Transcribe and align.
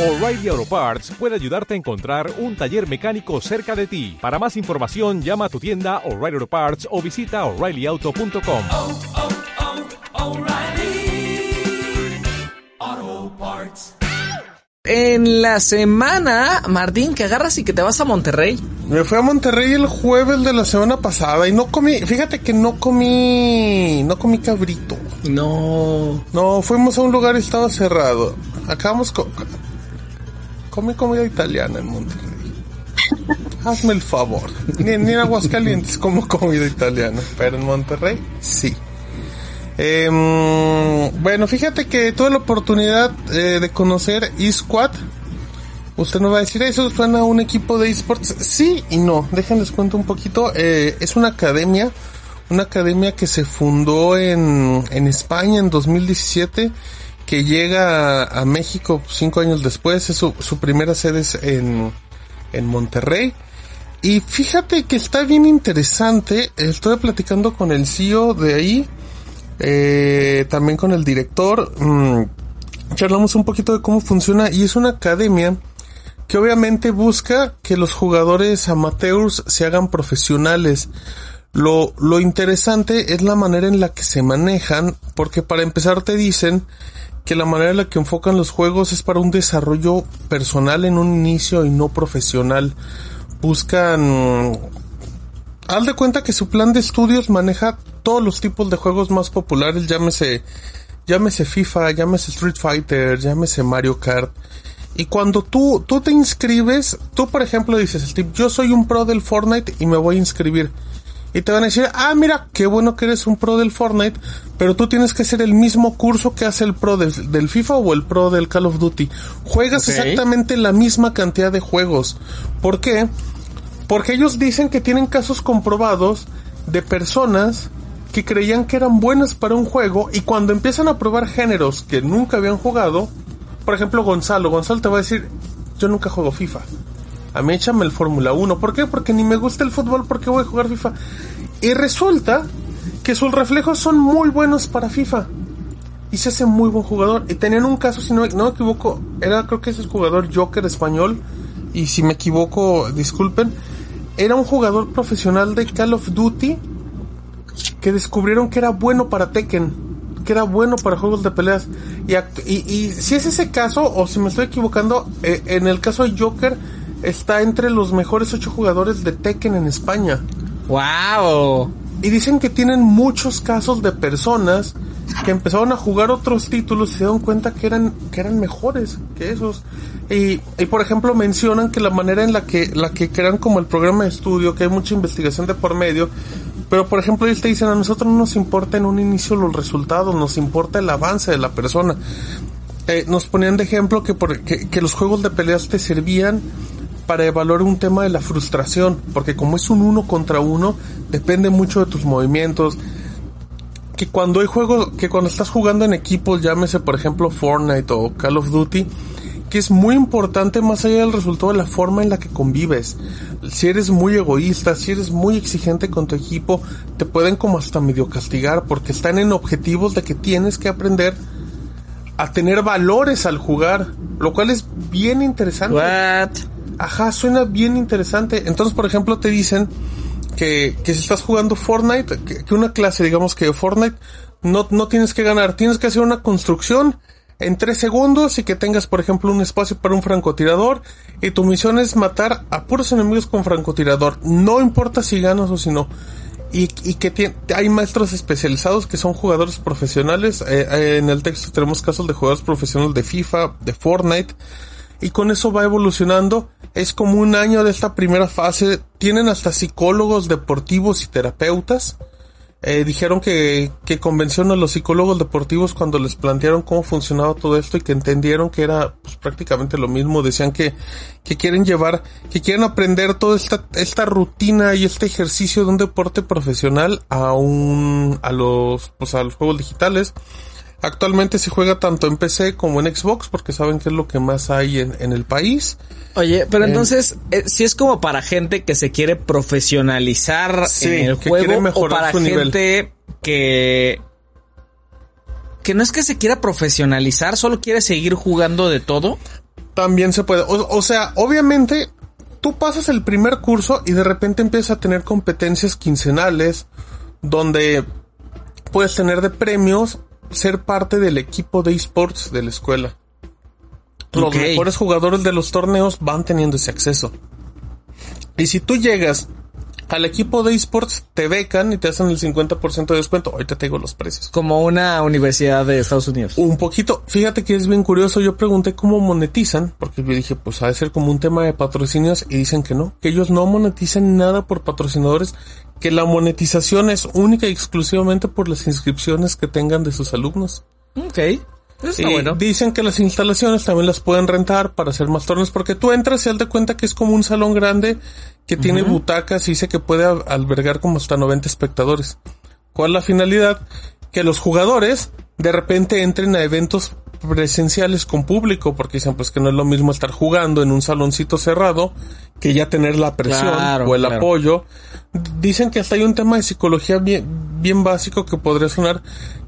O'Reilly 0.00 0.48
Auto 0.48 0.64
Parts 0.64 1.12
puede 1.18 1.34
ayudarte 1.34 1.74
a 1.74 1.76
encontrar 1.76 2.32
un 2.38 2.56
taller 2.56 2.88
mecánico 2.88 3.38
cerca 3.42 3.76
de 3.76 3.86
ti. 3.86 4.16
Para 4.18 4.38
más 4.38 4.56
información, 4.56 5.20
llama 5.20 5.44
a 5.44 5.48
tu 5.50 5.60
tienda 5.60 5.98
O'Reilly 6.06 6.36
Auto 6.36 6.46
Parts 6.46 6.88
o 6.90 7.02
visita 7.02 7.44
oreillyauto.com. 7.44 8.64
oh, 8.70 8.98
oh, 10.14 10.24
O'Reilly 10.24 11.52
Auto 12.78 13.36
Parts. 13.38 13.94
En 14.84 15.42
la 15.42 15.60
semana, 15.60 16.62
Martín, 16.66 17.12
que 17.12 17.24
agarras 17.24 17.58
y 17.58 17.64
que 17.64 17.74
te 17.74 17.82
vas 17.82 18.00
a 18.00 18.06
Monterrey. 18.06 18.58
Me 18.88 19.04
fui 19.04 19.18
a 19.18 19.20
Monterrey 19.20 19.74
el 19.74 19.86
jueves 19.86 20.42
de 20.42 20.54
la 20.54 20.64
semana 20.64 20.96
pasada 20.96 21.46
y 21.46 21.52
no 21.52 21.66
comí, 21.66 22.00
fíjate 22.00 22.38
que 22.38 22.54
no 22.54 22.80
comí, 22.80 24.02
no 24.04 24.18
comí 24.18 24.38
cabrito. 24.38 24.96
No. 25.28 26.24
No, 26.32 26.62
fuimos 26.62 26.96
a 26.96 27.02
un 27.02 27.12
lugar 27.12 27.36
y 27.36 27.40
estaba 27.40 27.68
cerrado. 27.68 28.34
Acabamos 28.66 29.12
con... 29.12 29.28
Comí 30.70 30.94
comida 30.94 31.24
italiana 31.24 31.80
en 31.80 31.86
Monterrey. 31.86 32.30
Hazme 33.64 33.92
el 33.92 34.02
favor. 34.02 34.50
Ni, 34.78 34.96
ni 34.96 35.12
en 35.12 35.18
Aguascalientes 35.18 35.98
como 35.98 36.26
comida 36.26 36.66
italiana, 36.66 37.20
pero 37.36 37.56
en 37.56 37.64
Monterrey 37.66 38.18
sí. 38.40 38.74
Em, 39.82 41.10
bueno, 41.22 41.46
fíjate 41.48 41.86
que 41.86 42.12
tuve 42.12 42.28
la 42.28 42.36
oportunidad 42.36 43.12
eh, 43.32 43.60
de 43.60 43.70
conocer 43.70 44.30
eSquad. 44.38 44.90
Usted 45.96 46.20
nos 46.20 46.32
va 46.32 46.36
a 46.36 46.40
decir, 46.40 46.62
¿eso 46.62 46.90
suena 46.90 47.20
a 47.20 47.24
un 47.24 47.40
equipo 47.40 47.78
de 47.78 47.90
esports? 47.90 48.34
Sí 48.40 48.84
y 48.90 48.98
no. 48.98 49.26
Déjenles 49.32 49.70
cuento 49.70 49.96
un 49.96 50.04
poquito. 50.04 50.52
Eh, 50.54 50.96
es 51.00 51.16
una 51.16 51.28
academia, 51.28 51.90
una 52.50 52.64
academia 52.64 53.16
que 53.16 53.26
se 53.26 53.44
fundó 53.44 54.18
en, 54.18 54.84
en 54.90 55.06
España 55.06 55.60
en 55.60 55.70
2017, 55.70 56.72
que 57.30 57.44
llega 57.44 58.24
a, 58.24 58.44
México 58.44 59.00
cinco 59.06 59.38
años 59.38 59.62
después. 59.62 60.10
Es 60.10 60.16
su, 60.16 60.34
su 60.40 60.58
primera 60.58 60.96
sede 60.96 61.20
es 61.20 61.36
en, 61.36 61.92
en 62.52 62.66
Monterrey. 62.66 63.32
Y 64.02 64.18
fíjate 64.18 64.82
que 64.82 64.96
está 64.96 65.22
bien 65.22 65.46
interesante. 65.46 66.50
Estoy 66.56 66.96
platicando 66.96 67.54
con 67.54 67.70
el 67.70 67.86
CEO 67.86 68.34
de 68.34 68.54
ahí 68.54 68.88
eh, 69.60 70.44
también 70.50 70.76
con 70.76 70.90
el 70.90 71.04
director. 71.04 71.72
mmm, 71.80 72.24
charlamos 72.96 73.36
un 73.36 73.44
poquito 73.44 73.74
de 73.74 73.80
cómo 73.80 74.00
funciona 74.00 74.50
y 74.50 74.64
es 74.64 74.74
una 74.74 74.88
academia 74.88 75.56
que 76.26 76.36
obviamente 76.36 76.90
busca 76.90 77.54
que 77.62 77.76
los 77.76 77.92
jugadores 77.92 78.68
amateurs 78.68 79.44
se 79.46 79.64
hagan 79.66 79.88
profesionales. 79.88 80.88
Lo, 81.52 81.94
lo 81.96 82.18
interesante 82.18 83.14
es 83.14 83.22
la 83.22 83.36
manera 83.36 83.68
en 83.68 83.78
la 83.78 83.90
que 83.90 84.02
se 84.02 84.20
manejan, 84.24 84.96
porque 85.14 85.42
para 85.42 85.62
empezar 85.62 86.02
te 86.02 86.16
dicen 86.16 86.66
que 87.24 87.36
la 87.36 87.44
manera 87.44 87.70
en 87.70 87.76
la 87.76 87.88
que 87.88 87.98
enfocan 87.98 88.36
los 88.36 88.50
juegos 88.50 88.92
es 88.92 89.02
para 89.02 89.20
un 89.20 89.30
desarrollo 89.30 90.04
personal 90.28 90.84
en 90.84 90.98
un 90.98 91.14
inicio 91.14 91.64
y 91.64 91.70
no 91.70 91.88
profesional. 91.88 92.74
Buscan 93.40 94.58
haz 95.70 95.86
de 95.86 95.94
cuenta 95.94 96.22
que 96.22 96.32
su 96.32 96.48
plan 96.48 96.72
de 96.72 96.80
estudios 96.80 97.30
maneja 97.30 97.78
todos 98.02 98.22
los 98.22 98.40
tipos 98.40 98.68
de 98.70 98.76
juegos 98.76 99.10
más 99.10 99.30
populares, 99.30 99.86
llámese, 99.86 100.42
llámese 101.06 101.44
FIFA, 101.44 101.92
llámese 101.92 102.32
Street 102.32 102.56
Fighter, 102.58 103.18
llámese 103.18 103.62
Mario 103.62 104.00
Kart. 104.00 104.32
Y 104.96 105.04
cuando 105.04 105.42
tú, 105.42 105.84
tú 105.86 106.00
te 106.00 106.10
inscribes, 106.10 106.98
tú 107.14 107.28
por 107.28 107.42
ejemplo 107.42 107.78
dices, 107.78 108.02
Steve, 108.02 108.30
yo 108.34 108.50
soy 108.50 108.72
un 108.72 108.88
pro 108.88 109.04
del 109.04 109.22
Fortnite 109.22 109.74
y 109.78 109.86
me 109.86 109.96
voy 109.96 110.16
a 110.16 110.18
inscribir. 110.18 110.70
Y 111.32 111.42
te 111.42 111.52
van 111.52 111.62
a 111.62 111.66
decir, 111.66 111.86
ah, 111.94 112.14
mira, 112.14 112.48
qué 112.52 112.66
bueno 112.66 112.96
que 112.96 113.04
eres 113.04 113.26
un 113.26 113.36
pro 113.36 113.56
del 113.56 113.70
Fortnite, 113.70 114.18
pero 114.58 114.74
tú 114.74 114.88
tienes 114.88 115.14
que 115.14 115.22
hacer 115.22 115.40
el 115.42 115.54
mismo 115.54 115.96
curso 115.96 116.34
que 116.34 116.44
hace 116.44 116.64
el 116.64 116.74
pro 116.74 116.96
del, 116.96 117.30
del 117.30 117.48
FIFA 117.48 117.76
o 117.76 117.92
el 117.94 118.02
pro 118.02 118.30
del 118.30 118.48
Call 118.48 118.66
of 118.66 118.78
Duty. 118.78 119.08
Juegas 119.44 119.88
exactamente 119.88 120.56
la 120.56 120.72
misma 120.72 121.14
cantidad 121.14 121.52
de 121.52 121.60
juegos. 121.60 122.16
¿Por 122.60 122.80
qué? 122.80 123.08
Porque 123.86 124.14
ellos 124.14 124.38
dicen 124.38 124.68
que 124.68 124.80
tienen 124.80 125.06
casos 125.06 125.40
comprobados 125.40 126.26
de 126.66 126.82
personas 126.82 127.70
que 128.12 128.24
creían 128.24 128.64
que 128.64 128.76
eran 128.76 129.00
buenas 129.00 129.34
para 129.34 129.54
un 129.54 129.64
juego 129.64 130.10
y 130.12 130.20
cuando 130.20 130.52
empiezan 130.52 130.88
a 130.88 130.98
probar 130.98 131.28
géneros 131.28 131.82
que 131.82 132.02
nunca 132.02 132.38
habían 132.38 132.58
jugado, 132.58 133.08
por 133.64 133.74
ejemplo 133.74 134.02
Gonzalo, 134.02 134.50
Gonzalo 134.50 134.80
te 134.80 134.88
va 134.88 134.96
a 134.96 135.02
decir, 135.02 135.28
yo 135.78 135.88
nunca 135.88 136.10
juego 136.10 136.32
FIFA. 136.32 136.60
A 137.32 137.42
mí 137.42 137.54
échame 137.54 137.84
el 137.84 137.92
Fórmula 137.92 138.32
1. 138.32 138.58
¿Por 138.58 138.72
qué? 138.72 138.86
Porque 138.86 139.12
ni 139.12 139.22
me 139.24 139.36
gusta 139.36 139.62
el 139.64 139.70
fútbol, 139.70 140.06
¿por 140.06 140.20
qué 140.20 140.30
voy 140.30 140.42
a 140.42 140.46
jugar 140.46 140.68
FIFA? 140.68 140.92
Y 141.60 141.74
resulta 141.74 142.42
que 143.02 143.14
sus 143.14 143.30
reflejos 143.30 143.78
son 143.78 143.98
muy 143.98 144.30
buenos 144.30 144.66
para 144.66 144.88
FIFA. 144.88 145.26
Y 146.10 146.16
se 146.16 146.30
hace 146.30 146.44
muy 146.44 146.68
buen 146.70 146.84
jugador. 146.84 147.24
Y 147.28 147.34
tenían 147.34 147.64
un 147.64 147.76
caso, 147.76 148.00
si 148.00 148.12
no, 148.12 148.26
no 148.26 148.44
me 148.44 148.50
equivoco, 148.50 149.00
era 149.20 149.46
creo 149.46 149.60
que 149.60 149.70
es 149.70 149.78
el 149.78 149.86
jugador 149.86 150.34
Joker 150.34 150.66
español. 150.66 151.20
Y 151.72 151.86
si 151.86 152.02
me 152.02 152.14
equivoco, 152.14 152.90
disculpen. 152.90 153.52
Era 154.16 154.34
un 154.34 154.44
jugador 154.44 154.92
profesional 154.92 155.54
de 155.54 155.66
Call 155.66 155.94
of 155.94 156.08
Duty 156.08 156.58
que 157.80 157.92
descubrieron 157.92 158.50
que 158.50 158.58
era 158.58 158.70
bueno 158.70 159.08
para 159.08 159.30
Tekken, 159.30 159.72
que 160.24 160.32
era 160.32 160.42
bueno 160.42 160.76
para 160.76 160.96
juegos 160.96 161.22
de 161.22 161.30
peleas. 161.30 161.68
Y, 162.08 162.14
y, 162.50 162.56
y 162.66 162.90
si 162.90 163.14
es 163.14 163.26
ese 163.26 163.50
caso, 163.50 163.82
o 163.94 164.06
si 164.08 164.18
me 164.18 164.28
estoy 164.28 164.46
equivocando, 164.46 165.08
eh, 165.22 165.42
en 165.46 165.68
el 165.68 165.80
caso 165.80 166.02
de 166.02 166.18
Joker, 166.18 166.58
está 167.02 167.42
entre 167.42 167.70
los 167.70 167.92
mejores 167.92 168.32
ocho 168.34 168.50
jugadores 168.50 169.04
de 169.04 169.12
Tekken 169.12 169.54
en 169.54 169.66
España. 169.66 170.20
¡Wow! 170.68 171.70
Y 172.02 172.10
dicen 172.10 172.38
que 172.38 172.48
tienen 172.48 172.80
muchos 172.80 173.40
casos 173.40 173.82
de 173.82 173.92
personas 173.92 174.74
que 175.24 175.32
empezaron 175.32 175.72
a 175.72 175.76
jugar 175.76 176.10
otros 176.10 176.48
títulos 176.48 176.90
y 176.90 176.92
se 176.92 176.98
dieron 176.98 177.18
cuenta 177.18 177.52
que 177.52 177.66
eran, 177.66 177.92
que 178.10 178.20
eran 178.20 178.38
mejores 178.38 178.98
que 179.16 179.30
esos. 179.30 179.62
Y, 180.08 180.40
y 180.58 180.66
por 180.66 180.80
ejemplo 180.80 181.14
mencionan 181.14 181.70
que 181.70 181.80
la 181.80 181.90
manera 181.90 182.24
en 182.24 182.32
la 182.32 182.46
que, 182.46 182.70
la 182.74 182.90
que 182.90 183.10
crean 183.10 183.38
como 183.38 183.58
el 183.58 183.66
programa 183.66 184.04
de 184.04 184.10
estudio, 184.10 184.54
que 184.54 184.64
hay 184.64 184.70
mucha 184.70 184.94
investigación 184.94 185.46
de 185.46 185.54
por 185.54 185.74
medio, 185.74 186.08
pero 186.68 186.88
por 186.88 186.98
ejemplo 186.98 187.26
ellos 187.26 187.40
te 187.40 187.48
dicen 187.48 187.68
a 187.68 187.74
nosotros 187.74 188.10
no 188.10 188.18
nos 188.18 188.36
importa 188.36 188.76
en 188.76 188.86
un 188.86 188.98
inicio 188.98 189.36
los 189.36 189.52
resultados, 189.52 190.14
nos 190.14 190.36
importa 190.36 190.78
el 190.78 190.88
avance 190.88 191.30
de 191.30 191.38
la 191.38 191.50
persona. 191.50 191.96
Eh, 192.86 193.04
nos 193.06 193.26
ponían 193.26 193.56
de 193.56 193.64
ejemplo 193.64 194.02
que, 194.02 194.14
por, 194.14 194.40
que, 194.40 194.68
que 194.68 194.80
los 194.80 194.94
juegos 194.94 195.22
de 195.22 195.30
peleas 195.30 195.68
te 195.68 195.78
servían 195.78 196.40
para 197.10 197.26
evaluar 197.26 197.62
un 197.62 197.76
tema 197.76 198.04
de 198.04 198.08
la 198.08 198.20
frustración, 198.20 199.00
porque 199.12 199.34
como 199.34 199.56
es 199.56 199.68
un 199.68 199.82
uno 199.82 200.06
contra 200.06 200.38
uno, 200.38 200.76
depende 201.10 201.50
mucho 201.50 201.84
de 201.84 201.90
tus 201.90 202.04
movimientos. 202.04 202.78
Que 203.96 204.06
cuando 204.06 204.38
hay 204.38 204.46
juegos, 204.46 204.90
que 204.96 205.08
cuando 205.08 205.28
estás 205.28 205.50
jugando 205.50 205.84
en 205.84 205.92
equipos, 205.92 206.40
llámese 206.40 206.78
por 206.78 206.94
ejemplo 206.94 207.28
Fortnite 207.30 207.92
o 207.92 208.12
Call 208.16 208.36
of 208.36 208.50
Duty, 208.50 208.86
que 209.50 209.58
es 209.58 209.72
muy 209.72 209.96
importante 209.96 210.62
más 210.62 210.84
allá 210.84 211.00
del 211.00 211.12
resultado 211.12 211.50
de 211.50 211.58
la 211.58 211.66
forma 211.66 212.04
en 212.04 212.10
la 212.10 212.18
que 212.20 212.28
convives. 212.28 212.96
Si 213.50 213.66
eres 213.66 213.90
muy 213.90 214.14
egoísta, 214.14 214.76
si 214.76 214.92
eres 214.92 215.10
muy 215.10 215.36
exigente 215.36 215.90
con 215.90 216.06
tu 216.06 216.14
equipo, 216.14 216.62
te 216.96 217.06
pueden 217.06 217.34
como 217.34 217.58
hasta 217.58 217.80
medio 217.80 218.08
castigar 218.08 218.66
porque 218.66 218.92
están 218.92 219.18
en 219.18 219.32
objetivos 219.32 219.96
de 219.96 220.04
que 220.04 220.14
tienes 220.14 220.58
que 220.58 220.68
aprender 220.68 221.14
a 222.16 222.30
tener 222.30 222.62
valores 222.62 223.26
al 223.26 223.38
jugar, 223.38 223.88
lo 224.20 224.32
cual 224.32 224.50
es 224.50 224.64
bien 224.92 225.22
interesante. 225.22 225.74
Ajá, 226.80 227.12
suena 227.12 227.44
bien 227.44 227.76
interesante. 227.76 228.44
Entonces, 228.46 228.74
por 228.74 228.86
ejemplo, 228.86 229.18
te 229.18 229.28
dicen 229.28 229.68
que, 230.34 230.74
que 230.82 230.94
si 230.94 231.00
estás 231.00 231.20
jugando 231.20 231.54
Fortnite, 231.54 232.20
que, 232.24 232.42
que 232.42 232.54
una 232.54 232.72
clase, 232.72 233.04
digamos 233.04 233.34
que 233.34 233.52
Fortnite, 233.52 233.96
no, 234.40 234.66
no 234.70 234.88
tienes 234.88 235.12
que 235.12 235.22
ganar, 235.22 235.56
tienes 235.56 235.76
que 235.76 235.88
hacer 235.88 236.00
una 236.00 236.22
construcción 236.22 236.98
en 237.38 237.58
tres 237.58 237.76
segundos 237.76 238.38
y 238.38 238.44
que 238.44 238.56
tengas, 238.56 238.86
por 238.86 238.98
ejemplo, 238.98 239.30
un 239.30 239.42
espacio 239.42 239.76
para 239.76 239.94
un 239.94 240.02
francotirador 240.02 240.80
y 241.20 241.32
tu 241.32 241.44
misión 241.44 241.78
es 241.78 241.96
matar 241.96 242.44
a 242.48 242.64
puros 242.64 242.92
enemigos 242.92 243.26
con 243.26 243.44
francotirador. 243.44 244.18
No 244.22 244.62
importa 244.62 245.02
si 245.02 245.20
ganas 245.20 245.50
o 245.50 245.58
si 245.58 245.68
no. 245.70 245.86
Y, 246.50 246.68
y 246.82 246.94
que 246.94 247.14
tien- 247.14 247.34
hay 247.54 247.68
maestros 247.68 248.14
especializados 248.14 248.86
que 248.86 248.96
son 248.96 249.12
jugadores 249.12 249.58
profesionales. 249.58 250.40
Eh, 250.48 250.66
eh, 250.70 250.96
en 250.96 251.10
el 251.10 251.22
texto 251.22 251.52
tenemos 251.52 251.82
casos 251.82 252.06
de 252.06 252.14
jugadores 252.14 252.42
profesionales 252.42 252.94
de 252.94 253.02
FIFA, 253.02 253.56
de 253.60 253.74
Fortnite. 253.74 254.34
Y 255.00 255.10
con 255.10 255.30
eso 255.30 255.52
va 255.52 255.64
evolucionando. 255.64 256.50
Es 256.74 256.92
como 256.92 257.14
un 257.14 257.34
año 257.34 257.64
de 257.64 257.70
esta 257.70 257.94
primera 257.94 258.28
fase. 258.28 258.80
Tienen 258.98 259.28
hasta 259.28 259.52
psicólogos 259.52 260.28
deportivos 260.28 261.02
y 261.02 261.06
terapeutas. 261.08 261.96
Eh, 262.62 262.84
dijeron 262.84 263.20
que, 263.20 263.72
que 263.86 263.98
convencieron 263.98 264.52
a 264.52 264.56
los 264.56 264.72
psicólogos 264.72 265.18
deportivos 265.18 265.72
cuando 265.72 265.98
les 265.98 266.14
plantearon 266.14 266.60
cómo 266.60 266.82
funcionaba 266.82 267.32
todo 267.32 267.56
esto 267.56 267.78
y 267.78 267.80
que 267.80 267.92
entendieron 267.92 268.50
que 268.50 268.62
era 268.62 268.96
pues, 269.02 269.16
prácticamente 269.16 269.78
lo 269.78 269.88
mismo. 269.88 270.22
Decían 270.22 270.52
que, 270.52 270.74
que 271.24 271.38
quieren 271.38 271.64
llevar, 271.64 272.02
que 272.30 272.42
quieren 272.42 272.62
aprender 272.64 273.14
toda 273.14 273.36
esta, 273.36 273.64
esta 273.72 274.04
rutina 274.04 274.74
y 274.74 274.84
este 274.84 275.06
ejercicio 275.06 275.64
de 275.64 275.70
un 275.70 275.78
deporte 275.78 276.22
profesional 276.22 277.02
a 277.08 277.32
un, 277.32 278.18
a 278.20 278.30
los, 278.30 278.92
pues 278.98 279.14
a 279.14 279.24
los 279.24 279.36
juegos 279.36 279.56
digitales. 279.56 280.12
Actualmente 280.82 281.38
se 281.38 281.50
juega 281.50 281.78
tanto 281.78 282.06
en 282.06 282.16
PC 282.16 282.56
como 282.56 282.80
en 282.80 282.94
Xbox 282.94 283.28
porque 283.28 283.52
saben 283.52 283.78
que 283.78 283.90
es 283.90 283.94
lo 283.94 284.08
que 284.08 284.18
más 284.18 284.48
hay 284.50 284.78
en, 284.80 284.96
en 284.98 285.12
el 285.12 285.24
país. 285.24 285.76
Oye, 286.14 286.46
pero 286.50 286.64
Eh, 286.64 286.68
entonces, 286.68 287.16
eh, 287.30 287.44
si 287.46 287.64
es 287.64 287.74
como 287.74 288.00
para 288.00 288.22
gente 288.22 288.64
que 288.64 288.74
se 288.74 288.90
quiere 288.90 289.16
profesionalizar 289.16 290.68
Sí, 290.68 290.86
en 290.88 291.06
el 291.10 291.18
que 291.18 291.28
juego 291.28 291.44
quiere 291.44 291.58
o 291.58 291.60
mejorar 291.60 291.98
para 292.00 292.12
su 292.12 292.20
nivel. 292.20 292.44
gente 292.44 292.92
que 293.22 294.00
que 295.62 295.74
no 295.74 295.82
es 295.82 295.92
que 295.92 296.02
se 296.02 296.16
quiera 296.16 296.40
profesionalizar, 296.40 297.36
solo 297.36 297.60
quiere 297.60 297.82
seguir 297.82 298.14
jugando 298.14 298.70
de 298.70 298.80
todo. 298.80 299.18
También 299.74 300.12
se 300.14 300.24
puede. 300.24 300.42
O, 300.42 300.66
o 300.68 300.82
sea, 300.82 301.12
obviamente, 301.16 301.90
tú 302.40 302.56
pasas 302.56 302.88
el 302.88 303.04
primer 303.04 303.40
curso 303.40 303.82
y 303.84 303.92
de 303.92 304.02
repente 304.02 304.40
empiezas 304.40 304.70
a 304.78 304.80
tener 304.80 305.04
competencias 305.04 305.76
quincenales 305.76 306.66
donde 307.20 307.84
puedes 308.72 308.94
tener 308.94 309.20
de 309.20 309.28
premios 309.28 309.98
ser 310.30 310.62
parte 310.62 310.98
del 310.98 311.18
equipo 311.18 311.62
de 311.62 311.74
esports 311.74 312.32
de 312.32 312.42
la 312.42 312.50
escuela. 312.50 312.96
Los 314.12 314.34
mejores 314.34 314.76
jugadores 314.76 315.22
de 315.22 315.32
los 315.32 315.52
torneos 315.52 315.98
van 316.00 316.24
teniendo 316.24 316.56
ese 316.56 316.70
acceso. 316.70 317.12
Y 318.36 318.46
si 318.46 318.60
tú 318.60 318.76
llegas 318.76 319.28
al 319.90 320.04
equipo 320.04 320.42
de 320.42 320.54
esports, 320.54 321.04
te 321.14 321.26
becan 321.26 321.72
y 321.72 321.78
te 321.78 321.88
hacen 321.88 322.08
el 322.08 322.18
50% 322.18 322.86
de 322.86 322.96
descuento. 322.96 323.30
Ahorita 323.30 323.56
te 323.56 323.66
digo 323.66 323.78
los 323.78 323.94
precios. 323.94 324.28
Como 324.30 324.62
una 324.62 325.02
universidad 325.02 325.66
de 325.66 325.80
Estados 325.80 326.06
Unidos. 326.08 326.34
Un 326.36 326.56
poquito, 326.56 327.02
fíjate 327.08 327.44
que 327.44 327.56
es 327.56 327.66
bien 327.66 327.82
curioso, 327.82 328.20
yo 328.20 328.36
pregunté 328.36 328.74
cómo 328.74 329.00
monetizan, 329.00 329.74
porque 329.78 330.02
yo 330.04 330.14
dije, 330.14 330.36
pues 330.36 330.62
ha 330.62 330.68
de 330.68 330.74
ser 330.74 330.92
como 330.92 331.10
un 331.10 331.18
tema 331.18 331.44
de 331.44 331.52
patrocinios 331.52 332.24
y 332.28 332.36
dicen 332.36 332.62
que 332.62 332.74
no, 332.74 332.94
que 333.00 333.08
ellos 333.08 333.30
no 333.30 333.44
monetizan 333.46 334.16
nada 334.16 334.46
por 334.46 334.62
patrocinadores, 334.62 335.34
que 335.80 335.90
la 335.90 336.04
monetización 336.04 336.90
es 336.90 337.06
única 337.12 337.48
y 337.48 337.52
exclusivamente 337.52 338.28
por 338.28 338.48
las 338.48 338.66
inscripciones 338.66 339.34
que 339.34 339.48
tengan 339.48 339.82
de 339.82 339.92
sus 339.92 340.14
alumnos. 340.14 340.64
Ok. 340.94 341.18
Está 341.82 342.02
Y 342.02 342.12
bueno. 342.12 342.34
Dicen 342.34 342.72
que 342.72 342.82
las 342.82 343.00
instalaciones 343.00 343.64
también 343.64 343.86
las 343.86 344.00
pueden 344.00 344.28
rentar 344.28 344.74
para 344.74 344.90
hacer 344.90 345.08
más 345.08 345.26
torneos, 345.26 345.50
porque 345.50 345.74
tú 345.74 345.92
entras 345.92 346.26
y 346.26 346.28
haz 346.28 346.38
de 346.38 346.46
cuenta 346.46 346.76
que 346.76 346.86
es 346.86 346.94
como 346.94 347.14
un 347.14 347.22
salón 347.22 347.54
grande 347.54 347.98
que 348.56 348.56
tiene 348.56 348.82
butacas 348.82 349.46
y 349.46 349.52
dice 349.52 349.68
que 349.68 349.78
puede 349.78 350.04
albergar 350.04 350.80
como 350.80 350.96
hasta 350.96 351.16
90 351.16 351.46
espectadores. 351.46 352.18
¿Cuál 352.72 352.90
es 352.90 352.94
la 352.94 353.02
finalidad? 353.02 353.60
Que 354.10 354.24
los 354.24 354.40
jugadores 354.40 355.12
de 355.38 355.52
repente 355.52 356.02
entren 356.02 356.34
a 356.34 356.42
eventos 356.42 356.96
presenciales 357.28 358.06
con 358.06 358.24
público, 358.24 358.74
porque 358.74 358.96
dicen 358.96 359.14
pues 359.14 359.30
que 359.30 359.38
no 359.38 359.50
es 359.50 359.54
lo 359.54 359.64
mismo 359.64 359.92
estar 359.92 360.10
jugando 360.10 360.62
en 360.62 360.72
un 360.72 360.82
saloncito 360.82 361.38
cerrado 361.38 361.92
que 362.40 362.52
ya 362.52 362.68
tener 362.68 362.96
la 362.98 363.14
presión 363.16 363.52
Claro, 363.54 363.84
o 363.88 363.94
el 363.94 364.00
claro. 364.00 364.16
apoyo. 364.16 364.64
Dicen 365.40 365.70
que 365.70 365.78
hasta 365.78 365.94
hay 365.94 366.02
un 366.02 366.16
tema 366.16 366.36
de 366.36 366.42
psicología 366.42 366.98
bien, 366.98 367.24
bien 367.62 367.84
básico 367.84 368.24
que 368.26 368.36
podría 368.36 368.68
sonar, 368.68 369.02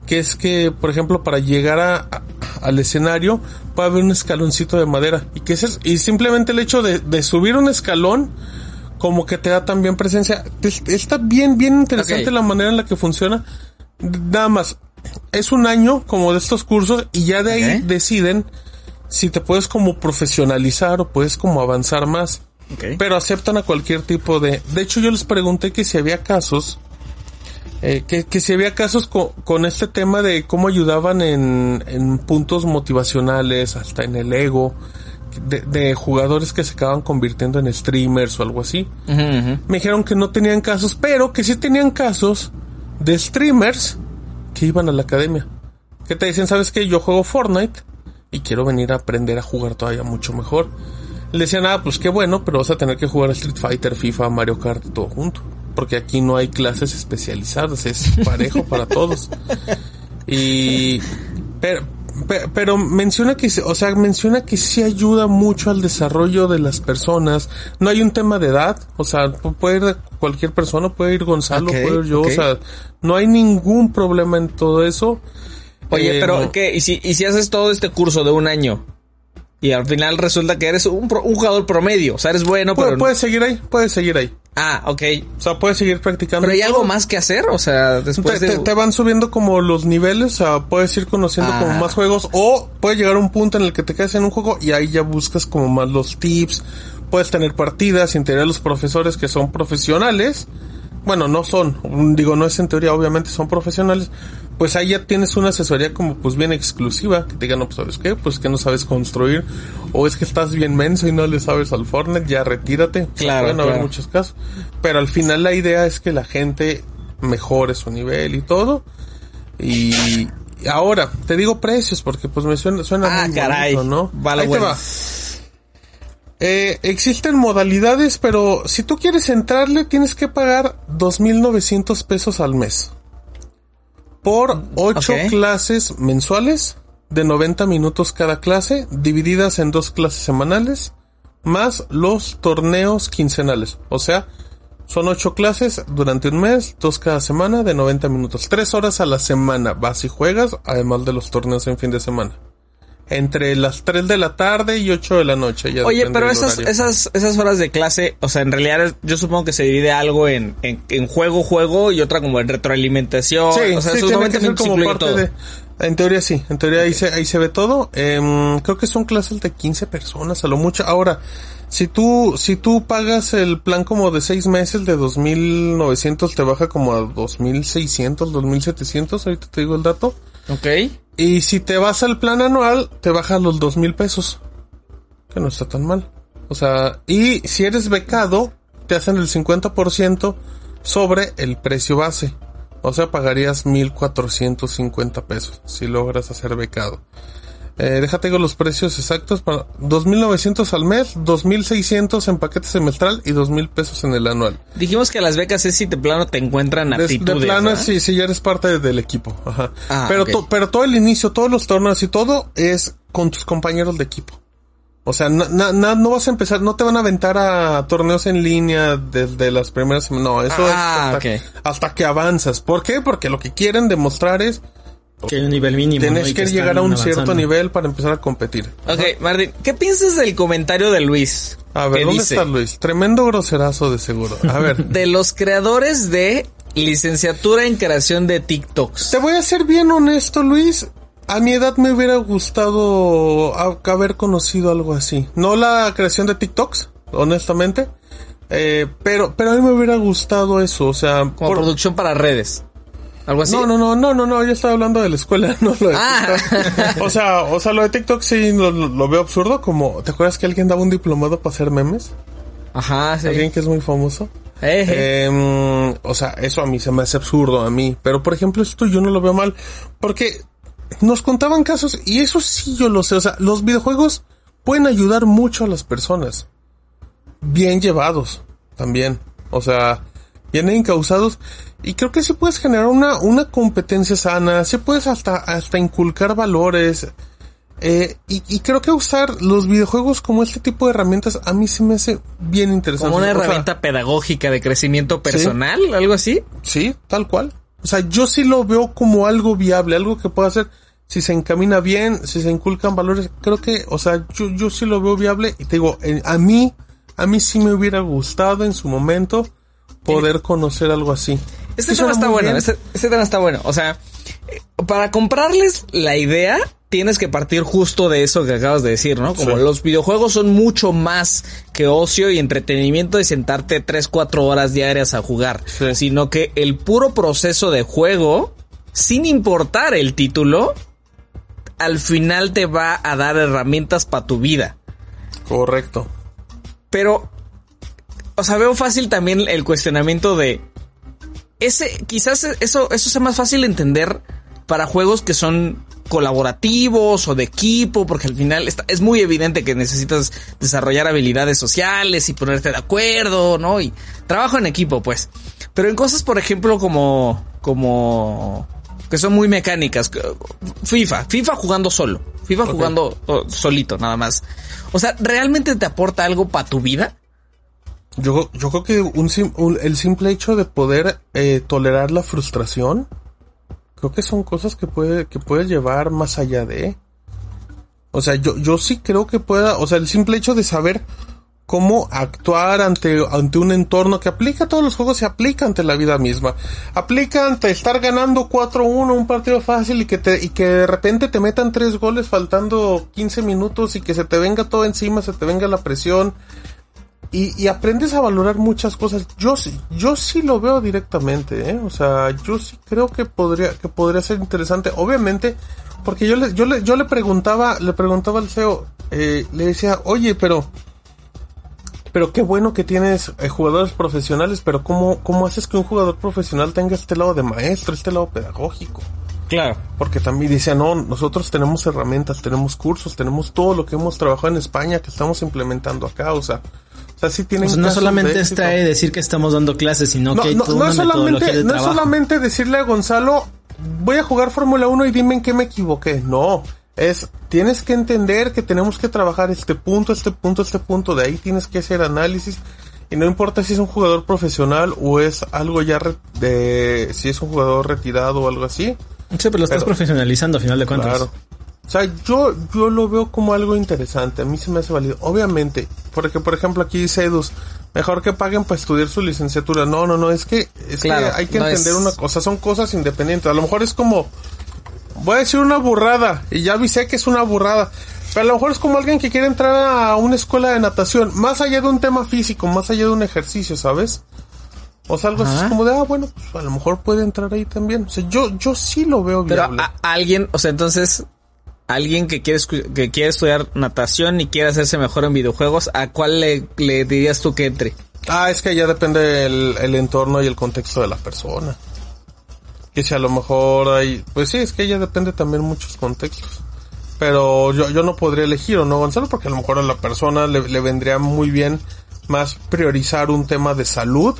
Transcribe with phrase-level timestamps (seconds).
[0.07, 2.23] que es que, por ejemplo, para llegar a, a-
[2.61, 3.41] al escenario
[3.75, 7.01] puede haber un escaloncito de madera y que ese es- y simplemente el hecho de,
[7.01, 8.31] de subir un escalón
[9.03, 10.45] como que te da también presencia.
[10.63, 13.45] Es- Está bien, bien interesante la manera en la que funciona.
[13.99, 14.79] Nada más,
[15.33, 18.45] es un año como de estos cursos y ya de ahí deciden
[19.09, 22.43] si te puedes como profesionalizar o puedes como avanzar más.
[22.97, 24.63] Pero aceptan a cualquier tipo de...
[24.73, 26.79] De hecho, yo les pregunté que si había casos,
[27.83, 32.19] eh, que, que si había casos co- con, este tema de cómo ayudaban en, en
[32.19, 34.75] puntos motivacionales, hasta en el ego,
[35.46, 38.87] de, de jugadores que se acaban convirtiendo en streamers o algo así.
[39.06, 42.52] Me dijeron que no tenían casos, pero que sí tenían casos
[43.00, 43.99] de streamers
[44.55, 45.46] que iban a la academia.
[46.06, 46.87] Que te dicen, ¿sabes qué?
[46.87, 47.81] Yo juego Fortnite
[48.31, 50.69] y quiero venir a aprender a jugar todavía mucho mejor.
[51.32, 54.29] Le decían, ah, pues qué bueno, pero vas a tener que jugar Street Fighter, FIFA,
[54.29, 55.40] Mario Kart, todo junto.
[55.75, 59.31] Porque aquí no hay clases especializadas, es parejo para todos.
[60.26, 61.00] Y...
[61.61, 61.87] Pero, pe-
[62.55, 67.49] pero menciona que, o sea, menciona que sí ayuda mucho al desarrollo de las personas.
[67.81, 71.25] No hay un tema de edad, o sea, pu- puede ir cualquier persona, puede ir
[71.25, 72.59] Gonzalo, Ok, puede ir yo, o sea,
[73.00, 75.20] no hay ningún problema en todo eso.
[75.91, 76.75] Oye, Eh, pero ¿qué?
[76.75, 78.85] ¿Y si, ¿y si haces todo este curso de un año?
[79.62, 82.17] Y al final resulta que eres un, pro- un jugador promedio.
[82.17, 82.99] O sea, eres bueno, pero...
[82.99, 84.31] puedes seguir ahí, puedes seguir ahí.
[84.56, 85.03] Ah, ok.
[85.38, 86.43] O sea, puedes seguir practicando.
[86.47, 87.47] ¿Pero hay algo más que hacer?
[87.49, 88.49] O sea, Te, después de...
[88.49, 91.61] te- te van subiendo como los niveles, o sea, puedes ir conociendo Ah.
[91.61, 94.25] como más juegos o puede llegar a un punto en el que te quedas en
[94.25, 96.65] un juego y ahí ya buscas como más los tips,
[97.08, 100.49] puedes tener partidas, en teoría los profesores que son profesionales,
[101.05, 104.11] bueno, no son, mm, digo, no es en teoría, obviamente son profesionales,
[104.59, 107.77] pues ahí ya tienes una asesoría como pues bien exclusiva, que te digan, no, pues
[107.77, 109.45] sabes qué, pues que no sabes construir,
[109.93, 113.47] o es que estás bien menso y no le sabes al Fortnite, ya retírate, Claro,
[113.47, 113.87] pueden haber claro.
[113.89, 114.35] muchos casos,
[114.81, 116.85] pero al final la idea es que la gente
[117.21, 118.85] mejore su nivel y todo,
[119.59, 120.29] y
[120.69, 123.75] ahora, te digo precios porque pues me suena, suena Ah, muy caray.
[123.75, 124.31] bonito, ¿no?
[124.31, 124.77] Ahí te va.
[126.44, 132.91] Eh, existen modalidades, pero si tú quieres entrarle tienes que pagar 2.900 pesos al mes.
[134.25, 135.31] Por 8 Ok.
[135.31, 136.79] clases mensuales
[137.11, 140.94] de 90 minutos cada clase, divididas en dos clases semanales,
[141.44, 143.79] más los torneos quincenales.
[143.89, 144.27] O sea,
[144.87, 148.49] son 8 clases durante un mes, dos cada semana de 90 minutos.
[148.49, 152.01] 3 horas a la semana vas y juegas, además de los torneos en fin de
[152.01, 152.37] semana.
[153.17, 155.73] Entre las 3 de la tarde y 8 de la noche.
[155.73, 156.71] ya Oye, pero esas, horario.
[156.71, 160.29] esas, esas horas de clase, o sea, en realidad yo supongo que se divide algo
[160.29, 163.53] en, en, en juego, juego y otra como en retroalimentación.
[163.53, 165.17] Sí, o sea, sí, tiene 90 que ser minutos como parte todo.
[165.17, 165.31] de...
[165.81, 167.91] En teoría sí, en teoría ahí, se, ahí se ve todo.
[167.93, 170.85] Em, creo que son clases de 15 personas a lo mucho.
[170.85, 171.19] Ahora,
[171.69, 176.69] si tú, si tú pagas el plan como de 6 meses de 2.900 te baja
[176.69, 180.15] como a 2.600, 2.700, ahorita te digo el dato.
[180.49, 180.67] Ok.
[181.17, 184.41] Y si te vas al plan anual, te baja los 2.000 pesos.
[185.33, 186.11] Que no está tan mal.
[186.49, 188.53] O sea, y si eres becado,
[188.87, 190.35] te hacen el 50%
[190.83, 192.35] sobre el precio base.
[192.83, 197.01] O sea, pagarías 1.450 pesos si logras hacer becado.
[197.79, 203.32] Eh, déjate con los precios exactos para 2.900 al mes, 2.600 en paquete semestral y
[203.32, 204.58] 2.000 pesos en el anual.
[204.74, 207.44] Dijimos que las becas es si de plano te encuentran De, de aptitudes.
[207.44, 207.82] plano, ¿verdad?
[207.82, 209.34] si, si ya eres parte del equipo.
[209.46, 209.72] Ajá.
[209.88, 210.31] Ah, pero, ok.
[210.31, 214.05] to- pero todo el inicio, todos los torneos y todo es con tus compañeros de
[214.05, 214.38] equipo.
[215.05, 217.86] O sea, na- na- na- no vas a empezar, no te van a aventar a
[217.88, 220.24] torneos en línea desde las primeras semanas.
[220.24, 221.60] No, eso Ah, es hasta, ok.
[221.64, 222.60] hasta que avanzas.
[222.60, 223.00] ¿Por qué?
[223.00, 224.62] Porque lo que quieren demostrar es
[225.29, 226.00] Que hay un nivel mínimo.
[226.00, 228.70] Tienes que, llegar a un cierto nivel para empezar a competir.
[228.86, 231.58] Ok, Martín, ¿qué piensas del comentario de Luis?
[231.74, 232.79] A ver, ¿dónde dice, está Luis?
[232.79, 234.36] Tremendo groserazo de seguro.
[234.48, 239.10] A ver, De los creadores de licenciatura en creación de TikToks.
[239.10, 240.88] te voy a ser bien honesto, Luis.
[241.29, 245.29] A mi edad me hubiera gustado haber conocido algo así.
[245.34, 247.88] No la creación de TikToks, honestamente.
[248.50, 252.12] Eh, pero, pero a mí me hubiera gustado eso, o sea, Como por- producción para
[252.12, 252.64] redes.
[253.26, 253.52] Algo así.
[253.52, 255.94] No, no, no, no, no, no, yo estaba hablando de la escuela, no lo de
[255.96, 256.36] Ah.
[256.50, 257.02] TikTok.
[257.06, 260.10] O sea, o sea, lo de TikTok sí lo, lo- lo veo absurdo, como, ¿te
[260.10, 262.12] acuerdas que alguien daba un diplomado para hacer memes?
[262.74, 263.29] Ajá, sí.
[263.29, 264.29] Alguien que es muy famoso.
[264.62, 265.24] Eh, eh.
[265.26, 267.96] Em, o sea, eso a mí se me hace absurdo a mí.
[268.02, 269.55] Pero por ejemplo, esto yo no lo veo mal.
[270.00, 270.41] Porque
[271.00, 273.17] nos contaban casos, y eso sí yo lo sé.
[273.17, 274.24] O sea, los videojuegos
[274.64, 276.46] pueden ayudar mucho a las personas.
[277.41, 278.43] Bien llevados
[278.76, 279.19] también.
[279.50, 280.02] O sea,
[280.53, 281.39] bien encausados.
[281.82, 284.65] Y creo que sí puedes generar una, una competencia sana.
[284.65, 287.09] Sí puedes hasta, hasta inculcar valores.
[287.81, 291.67] Eh, y, y creo que usar los videojuegos como este tipo de herramientas a mí
[291.67, 293.11] se me hace bien interesante.
[293.11, 296.43] Como una O sea, herramienta pedagógica de crecimiento personal, algo así.
[296.63, 297.53] Sí, tal cual.
[297.82, 300.69] O sea, yo sí lo veo como algo viable, algo que pueda hacer.
[301.09, 304.87] Si se encamina bien, si se inculcan valores, creo que, o sea, yo, yo sí
[304.87, 305.56] lo veo viable.
[305.59, 306.73] Y te digo, eh, a mí,
[307.17, 309.47] a mí sí me hubiera gustado en su momento
[310.05, 311.39] poder conocer algo así.
[311.77, 313.61] Este tema está bueno, este, este tema está bueno.
[313.65, 313.99] O sea,
[314.49, 316.59] eh, para comprarles la idea,
[316.91, 319.35] tienes que partir justo de eso que acabas de decir, ¿no?
[319.35, 319.63] Como Sí.
[319.63, 325.15] los videojuegos son mucho más que ocio y entretenimiento de sentarte 3, 4 horas diarias
[325.15, 325.94] a jugar, Sí.
[325.94, 328.55] sino que el puro proceso de juego,
[328.93, 330.75] sin importar el título,
[331.79, 334.77] al final te va a dar herramientas para tu vida.
[335.49, 336.06] Correcto.
[336.91, 337.31] Pero,
[338.43, 340.61] o sea, veo fácil también el cuestionamiento de
[341.61, 344.20] ese, quizás eso, eso sea más fácil de entender
[344.67, 349.63] para juegos que son colaborativos o de equipo, porque al final está- es muy evidente
[349.63, 353.81] que necesitas desarrollar habilidades sociales y ponerte de acuerdo, ¿no?
[353.81, 353.93] Y
[354.27, 355.29] trabajo en equipo, pues.
[355.72, 358.67] Pero en cosas, por ejemplo, como, como,
[359.08, 360.11] que son muy mecánicas,
[360.82, 364.43] FIFA, FIFA jugando solo, FIFA jugando oh, solito, nada más.
[364.91, 367.15] O sea, ¿realmente te aporta algo para tu vida?
[368.17, 373.09] Yo, yo creo que un, un- el simple hecho de poder eh, tolerar la frustración,
[373.95, 376.97] creo que son cosas que puede, que puede llevar más allá de.
[378.11, 381.03] O sea, yo, yo sí creo que pueda, o sea, el simple hecho de saber
[381.65, 385.83] cómo actuar ante, ante un entorno que aplica a todos los juegos y aplica ante
[385.83, 386.55] la vida misma.
[386.93, 391.29] Aplica ante estar ganando 4-1 un partido fácil y que te, y que de repente
[391.29, 395.33] te metan tres goles faltando 15 minutos y que se te venga todo encima, se
[395.33, 396.35] te venga la presión
[397.32, 399.27] y, y aprendes a valorar muchas cosas.
[399.39, 401.81] Yo sí, yo sí lo veo directamente, ¿eh?
[401.82, 404.93] O sea, yo sí creo que podría, que podría ser interesante.
[404.94, 405.56] Obviamente,
[406.05, 410.01] porque yo le, yo le, yo le preguntaba, le preguntaba al CEO, eh, le decía,
[410.05, 410.67] oye, pero,
[412.12, 416.17] pero qué bueno que tienes eh, jugadores profesionales, pero ¿cómo, cómo haces que un jugador
[416.17, 419.01] profesional tenga este lado de maestro, este lado pedagógico?
[419.53, 419.77] Claro.
[419.99, 424.49] Porque también decía, no, nosotros tenemos herramientas, tenemos cursos, tenemos todo lo que hemos trabajado
[424.49, 426.63] en España que estamos implementando acá, o sea,
[427.15, 429.77] o sea, sí tienen O sea, no solamente de está de decir que estamos dando
[429.77, 432.79] clases, sino No, que hay no, toda no una solamente, de no es solamente decirle
[432.79, 433.47] a Gonzalo,
[434.01, 436.23] voy a jugar Fórmula 1 y dime en qué me equivoqué.
[436.25, 436.63] No,
[436.97, 441.27] es, tienes que entender que tenemos que trabajar este punto, este punto, este punto, de
[441.27, 442.59] ahí tienes que hacer análisis.
[443.11, 445.99] Y no importa si es un jugador profesional o es algo ya
[446.41, 448.97] de, si es un jugador retirado o algo así.
[449.39, 451.10] Sí, pero lo estás Pero- profesionalizando a final de cuentas.
[451.10, 451.31] Claro.
[451.84, 454.43] O sea, yo, yo lo veo como algo interesante.
[454.43, 455.17] A mí se me hace válido.
[455.20, 457.51] Obviamente, porque por ejemplo aquí dice Edus,
[457.93, 459.84] mejor que paguen para estudiar su licenciatura.
[459.84, 462.41] No, no, no, es que, es Claro, que hay que no entender es- una cosa.
[462.41, 463.51] Son cosas independientes.
[463.51, 464.29] A lo mejor es como,
[465.17, 467.91] voy a decir una burrada, y ya avisé que es una burrada.
[468.32, 471.32] Pero a lo mejor es como alguien que quiere entrar a una escuela de natación,
[471.34, 474.22] más allá de un tema físico, más allá de un ejercicio, ¿sabes?
[475.15, 475.65] O sea, algo así Ajá.
[475.65, 478.05] es como de, ah, bueno, pues a lo mejor puede entrar ahí también.
[478.05, 479.83] O sea, yo, yo sí lo veo Pero viable.
[479.83, 481.25] a, a alguien, o sea, entonces,
[481.87, 482.61] alguien que quiere,
[482.95, 487.43] que quiere estudiar natación y quiere hacerse mejor en videojuegos, ¿a cuál le, le dirías
[487.43, 487.93] tú que entre?
[488.27, 491.77] Ah, es que ya depende el, el entorno y el contexto de la persona.
[492.95, 494.25] Que si a lo mejor hay...
[494.33, 496.61] Pues sí, es que ya depende también muchos contextos.
[497.19, 499.97] Pero yo, yo no podría elegir o no Gonzalo porque a lo mejor a la
[499.97, 501.81] persona le, le vendría muy bien
[502.29, 504.35] más priorizar un tema de salud